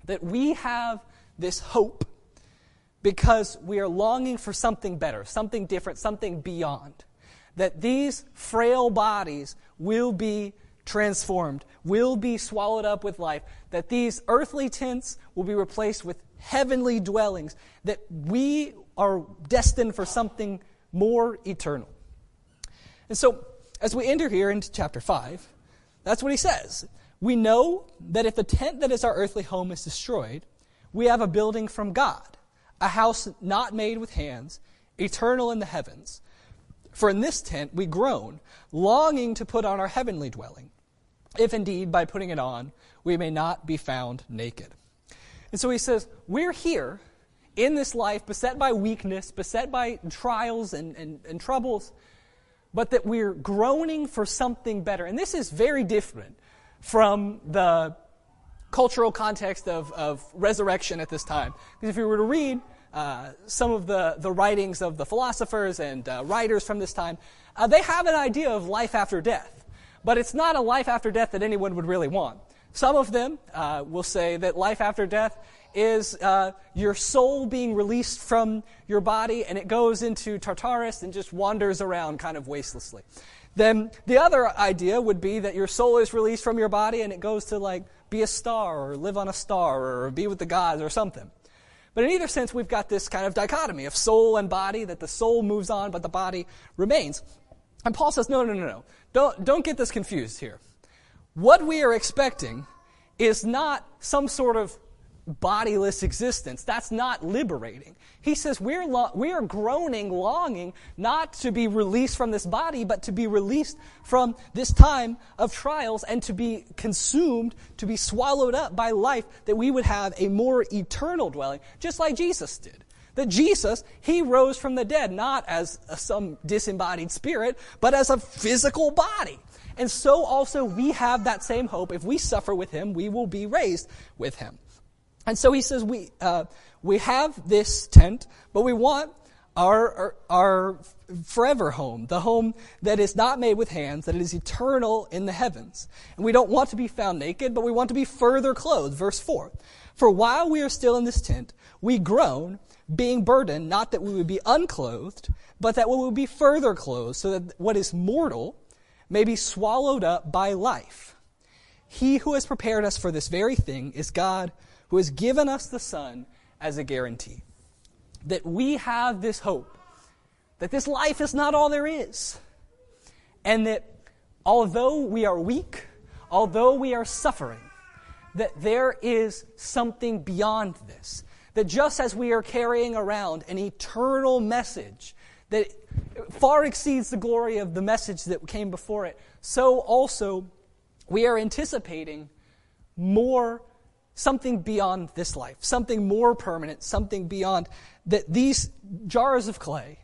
that 0.07 0.23
we 0.23 0.53
have 0.53 0.99
this 1.37 1.59
hope 1.59 2.05
because 3.01 3.57
we 3.63 3.79
are 3.79 3.87
longing 3.87 4.37
for 4.37 4.53
something 4.53 4.97
better, 4.97 5.25
something 5.25 5.65
different, 5.65 5.99
something 5.99 6.41
beyond. 6.41 6.93
That 7.55 7.81
these 7.81 8.25
frail 8.33 8.89
bodies 8.89 9.55
will 9.79 10.11
be 10.11 10.53
transformed, 10.85 11.65
will 11.83 12.15
be 12.15 12.37
swallowed 12.37 12.85
up 12.85 13.03
with 13.03 13.19
life, 13.19 13.41
that 13.71 13.89
these 13.89 14.21
earthly 14.27 14.69
tents 14.69 15.17
will 15.33 15.43
be 15.43 15.55
replaced 15.55 16.05
with 16.05 16.21
heavenly 16.37 16.99
dwellings, 16.99 17.55
that 17.83 17.99
we 18.09 18.73
are 18.97 19.25
destined 19.47 19.95
for 19.95 20.05
something 20.05 20.61
more 20.91 21.39
eternal. 21.45 21.89
And 23.09 23.17
so, 23.17 23.45
as 23.81 23.95
we 23.95 24.07
enter 24.07 24.29
here 24.29 24.49
into 24.49 24.71
chapter 24.71 25.01
5, 25.01 25.45
that's 26.03 26.23
what 26.23 26.31
he 26.31 26.37
says. 26.37 26.87
We 27.19 27.35
know 27.35 27.87
that 28.11 28.25
if 28.25 28.35
the 28.35 28.43
tent 28.43 28.81
that 28.81 28.91
is 28.91 29.03
our 29.03 29.13
earthly 29.13 29.43
home 29.43 29.71
is 29.71 29.83
destroyed, 29.83 30.45
we 30.93 31.07
have 31.07 31.21
a 31.21 31.27
building 31.27 31.67
from 31.67 31.93
God, 31.93 32.37
a 32.79 32.87
house 32.87 33.27
not 33.41 33.73
made 33.73 33.97
with 33.97 34.13
hands, 34.13 34.59
eternal 34.97 35.51
in 35.51 35.59
the 35.59 35.65
heavens. 35.65 36.21
For 36.95 37.09
in 37.09 37.19
this 37.19 37.41
tent 37.41 37.73
we 37.73 37.85
groan, 37.85 38.39
longing 38.71 39.35
to 39.35 39.45
put 39.45 39.65
on 39.65 39.81
our 39.81 39.87
heavenly 39.87 40.29
dwelling, 40.29 40.71
if 41.37 41.53
indeed 41.53 41.91
by 41.91 42.05
putting 42.05 42.29
it 42.29 42.39
on 42.39 42.71
we 43.03 43.17
may 43.17 43.29
not 43.29 43.67
be 43.67 43.75
found 43.75 44.23
naked. 44.29 44.73
And 45.51 45.59
so 45.59 45.69
he 45.69 45.77
says, 45.77 46.07
We're 46.25 46.53
here 46.53 47.01
in 47.57 47.75
this 47.75 47.95
life, 47.95 48.25
beset 48.25 48.57
by 48.57 48.71
weakness, 48.71 49.31
beset 49.31 49.71
by 49.71 49.99
trials 50.09 50.73
and, 50.73 50.95
and, 50.95 51.19
and 51.27 51.39
troubles, 51.39 51.91
but 52.73 52.91
that 52.91 53.05
we're 53.05 53.33
groaning 53.33 54.07
for 54.07 54.25
something 54.25 54.81
better. 54.81 55.05
And 55.05 55.19
this 55.19 55.33
is 55.33 55.49
very 55.49 55.83
different 55.83 56.39
from 56.79 57.41
the 57.45 57.95
cultural 58.71 59.11
context 59.11 59.67
of, 59.67 59.91
of 59.91 60.23
resurrection 60.33 61.01
at 61.01 61.09
this 61.09 61.25
time. 61.25 61.53
Because 61.79 61.89
if 61.89 61.97
you 61.97 62.07
were 62.07 62.17
to 62.17 62.23
read 62.23 62.61
uh, 62.95 63.33
some 63.45 63.71
of 63.71 63.85
the, 63.87 64.15
the 64.17 64.31
writings 64.31 64.81
of 64.81 64.95
the 64.95 65.05
philosophers 65.05 65.81
and 65.81 66.07
uh, 66.07 66.23
writers 66.25 66.63
from 66.65 66.79
this 66.79 66.93
time, 66.93 67.17
uh, 67.57 67.67
they 67.67 67.81
have 67.81 68.07
an 68.07 68.15
idea 68.15 68.49
of 68.49 68.67
life 68.67 68.95
after 68.95 69.21
death. 69.21 69.65
But 70.05 70.17
it's 70.17 70.33
not 70.33 70.55
a 70.55 70.61
life 70.61 70.87
after 70.87 71.11
death 71.11 71.31
that 71.31 71.43
anyone 71.43 71.75
would 71.75 71.85
really 71.85 72.07
want. 72.07 72.39
Some 72.71 72.95
of 72.95 73.11
them 73.11 73.37
uh, 73.53 73.83
will 73.85 74.03
say 74.03 74.37
that 74.37 74.57
life 74.57 74.79
after 74.79 75.05
death 75.05 75.37
is 75.73 76.15
uh, 76.15 76.53
your 76.73 76.95
soul 76.95 77.45
being 77.45 77.73
released 77.75 78.19
from 78.19 78.63
your 78.87 79.01
body 79.01 79.43
and 79.43 79.57
it 79.57 79.67
goes 79.67 80.01
into 80.01 80.37
Tartarus 80.37 81.03
and 81.03 81.11
just 81.11 81.33
wanders 81.33 81.81
around 81.81 82.19
kind 82.19 82.37
of 82.37 82.47
wastelessly. 82.47 83.01
Then 83.55 83.91
the 84.05 84.19
other 84.19 84.47
idea 84.57 85.01
would 85.01 85.19
be 85.19 85.39
that 85.39 85.55
your 85.55 85.67
soul 85.67 85.97
is 85.97 86.13
released 86.13 86.43
from 86.43 86.57
your 86.57 86.69
body 86.69 87.01
and 87.01 87.11
it 87.11 87.19
goes 87.19 87.45
to 87.45 87.59
like 87.59 87.85
be 88.09 88.21
a 88.21 88.27
star 88.27 88.91
or 88.91 88.95
live 88.95 89.17
on 89.17 89.27
a 89.27 89.33
star 89.33 90.03
or 90.03 90.11
be 90.11 90.27
with 90.27 90.39
the 90.39 90.45
gods 90.45 90.81
or 90.81 90.89
something. 90.89 91.29
But 91.95 92.03
in 92.03 92.11
either 92.11 92.27
sense, 92.27 92.53
we've 92.53 92.67
got 92.67 92.89
this 92.89 93.09
kind 93.09 93.25
of 93.25 93.33
dichotomy 93.33 93.85
of 93.85 93.95
soul 93.95 94.37
and 94.37 94.47
body, 94.47 94.83
that 94.83 94.99
the 94.99 95.07
soul 95.07 95.41
moves 95.41 95.71
on, 95.71 95.89
but 95.89 96.03
the 96.03 96.09
body 96.09 96.45
remains. 96.77 97.23
And 97.85 97.95
Paul 97.95 98.11
says, 98.11 98.29
no, 98.29 98.43
no, 98.43 98.53
no, 98.53 98.67
no. 98.67 98.83
Don't, 99.13 99.43
don't 99.43 99.65
get 99.65 99.77
this 99.77 99.91
confused 99.91 100.39
here. 100.39 100.59
What 101.33 101.65
we 101.65 101.81
are 101.81 101.93
expecting 101.93 102.67
is 103.17 103.45
not 103.45 103.87
some 103.99 104.27
sort 104.27 104.57
of 104.57 104.77
bodiless 105.27 106.03
existence. 106.03 106.63
That's 106.63 106.91
not 106.91 107.25
liberating. 107.25 107.95
He 108.21 108.35
says 108.35 108.61
we're, 108.61 108.85
lo- 108.85 109.11
we 109.15 109.31
are 109.31 109.41
groaning, 109.41 110.11
longing 110.11 110.73
not 110.97 111.33
to 111.33 111.51
be 111.51 111.67
released 111.67 112.17
from 112.17 112.31
this 112.31 112.45
body, 112.45 112.83
but 112.83 113.03
to 113.03 113.11
be 113.11 113.27
released 113.27 113.77
from 114.03 114.35
this 114.53 114.71
time 114.71 115.17
of 115.39 115.53
trials 115.53 116.03
and 116.03 116.21
to 116.23 116.33
be 116.33 116.65
consumed, 116.77 117.55
to 117.77 117.85
be 117.85 117.97
swallowed 117.97 118.55
up 118.55 118.75
by 118.75 118.91
life, 118.91 119.25
that 119.45 119.55
we 119.55 119.71
would 119.71 119.85
have 119.85 120.13
a 120.17 120.27
more 120.27 120.65
eternal 120.71 121.29
dwelling, 121.29 121.59
just 121.79 121.99
like 121.99 122.15
Jesus 122.15 122.57
did. 122.57 122.83
That 123.15 123.29
Jesus, 123.29 123.83
he 124.01 124.21
rose 124.21 124.57
from 124.57 124.75
the 124.75 124.85
dead, 124.85 125.11
not 125.11 125.45
as 125.47 125.79
a, 125.87 125.95
some 125.95 126.37
disembodied 126.45 127.11
spirit, 127.11 127.57
but 127.79 127.93
as 127.93 128.09
a 128.09 128.17
physical 128.17 128.91
body. 128.91 129.39
And 129.77 129.89
so 129.89 130.23
also 130.23 130.65
we 130.65 130.91
have 130.91 131.23
that 131.23 131.43
same 131.43 131.67
hope. 131.67 131.91
If 131.91 132.03
we 132.03 132.17
suffer 132.17 132.53
with 132.53 132.71
him, 132.71 132.93
we 132.93 133.09
will 133.09 133.27
be 133.27 133.45
raised 133.45 133.89
with 134.17 134.35
him. 134.35 134.57
And 135.25 135.37
so 135.37 135.51
he 135.51 135.61
says, 135.61 135.83
we, 135.83 136.11
uh, 136.21 136.45
we 136.83 136.99
have 136.99 137.47
this 137.47 137.87
tent, 137.87 138.27
but 138.53 138.61
we 138.61 138.73
want 138.73 139.11
our, 139.57 139.93
our, 139.93 140.15
our, 140.29 140.79
forever 141.23 141.71
home, 141.71 142.07
the 142.07 142.19
home 142.19 142.53
that 142.81 142.99
is 142.99 143.15
not 143.15 143.39
made 143.39 143.55
with 143.55 143.69
hands, 143.69 144.05
that 144.05 144.15
is 144.15 144.33
eternal 144.33 145.07
in 145.11 145.25
the 145.25 145.31
heavens. 145.31 145.87
And 146.15 146.25
we 146.25 146.31
don't 146.31 146.49
want 146.49 146.69
to 146.71 146.75
be 146.75 146.87
found 146.87 147.19
naked, 147.19 147.53
but 147.53 147.63
we 147.63 147.71
want 147.71 147.87
to 147.89 147.93
be 147.93 148.05
further 148.05 148.53
clothed. 148.53 148.95
Verse 148.95 149.19
4. 149.19 149.51
For 149.95 150.09
while 150.09 150.49
we 150.49 150.61
are 150.61 150.69
still 150.69 150.97
in 150.97 151.05
this 151.05 151.21
tent, 151.21 151.53
we 151.81 151.99
groan, 151.99 152.59
being 152.93 153.23
burdened, 153.23 153.69
not 153.69 153.91
that 153.91 154.01
we 154.01 154.13
would 154.13 154.27
be 154.27 154.39
unclothed, 154.45 155.29
but 155.59 155.75
that 155.75 155.89
we 155.89 155.95
would 155.97 156.13
be 156.13 156.25
further 156.25 156.73
clothed, 156.75 157.15
so 157.15 157.39
that 157.39 157.59
what 157.59 157.77
is 157.77 157.93
mortal 157.93 158.57
may 159.09 159.23
be 159.23 159.35
swallowed 159.35 160.03
up 160.03 160.31
by 160.31 160.53
life. 160.53 161.15
He 161.87 162.17
who 162.17 162.33
has 162.33 162.45
prepared 162.45 162.83
us 162.83 162.97
for 162.97 163.11
this 163.11 163.27
very 163.27 163.55
thing 163.55 163.93
is 163.93 164.11
God 164.11 164.51
who 164.95 164.99
has 164.99 165.09
given 165.09 165.49
us 165.49 165.65
the 165.65 165.77
Son 165.77 166.25
as 166.61 166.77
a 166.77 166.83
guarantee. 166.85 167.43
That 168.27 168.45
we 168.45 168.77
have 168.77 169.21
this 169.21 169.39
hope, 169.39 169.77
that 170.59 170.71
this 170.71 170.87
life 170.87 171.19
is 171.19 171.33
not 171.33 171.53
all 171.53 171.67
there 171.67 171.85
is, 171.85 172.39
and 173.43 173.67
that 173.67 173.83
although 174.45 175.01
we 175.01 175.25
are 175.25 175.37
weak, 175.37 175.87
although 176.31 176.75
we 176.75 176.93
are 176.93 177.03
suffering, 177.03 177.59
that 178.35 178.51
there 178.61 178.95
is 179.01 179.43
something 179.57 180.23
beyond 180.23 180.75
this. 180.87 181.25
That 181.55 181.65
just 181.65 181.99
as 181.99 182.15
we 182.15 182.31
are 182.31 182.41
carrying 182.41 182.95
around 182.95 183.43
an 183.49 183.57
eternal 183.57 184.39
message 184.39 185.13
that 185.49 185.73
far 186.31 186.63
exceeds 186.63 187.09
the 187.09 187.17
glory 187.17 187.57
of 187.57 187.73
the 187.73 187.81
message 187.81 188.23
that 188.23 188.47
came 188.47 188.71
before 188.71 189.05
it, 189.05 189.19
so 189.41 189.79
also 189.79 190.49
we 191.09 191.25
are 191.25 191.37
anticipating 191.37 192.29
more 192.95 193.61
something 194.15 194.61
beyond 194.61 195.09
this 195.13 195.35
life, 195.35 195.57
something 195.59 196.07
more 196.07 196.33
permanent, 196.33 196.81
something 196.81 197.27
beyond 197.27 197.69
that 198.05 198.23
these 198.31 198.71
jars 199.07 199.47
of 199.47 199.59
clay 199.59 199.99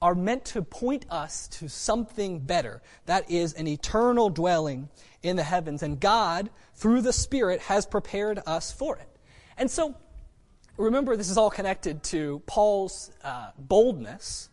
are 0.00 0.14
meant 0.14 0.44
to 0.44 0.62
point 0.62 1.04
us 1.10 1.48
to 1.48 1.68
something 1.68 2.38
better. 2.38 2.82
That 3.06 3.30
is 3.30 3.54
an 3.54 3.66
eternal 3.66 4.30
dwelling 4.30 4.88
in 5.22 5.36
the 5.36 5.42
heavens. 5.42 5.82
And 5.82 5.98
God, 5.98 6.50
through 6.74 7.00
the 7.00 7.12
Spirit, 7.12 7.60
has 7.62 7.86
prepared 7.86 8.40
us 8.46 8.70
for 8.70 8.96
it. 8.96 9.08
And 9.56 9.70
so, 9.70 9.96
remember, 10.76 11.16
this 11.16 11.30
is 11.30 11.38
all 11.38 11.50
connected 11.50 12.02
to 12.04 12.42
Paul's 12.46 13.10
uh, 13.24 13.50
boldness. 13.58 14.50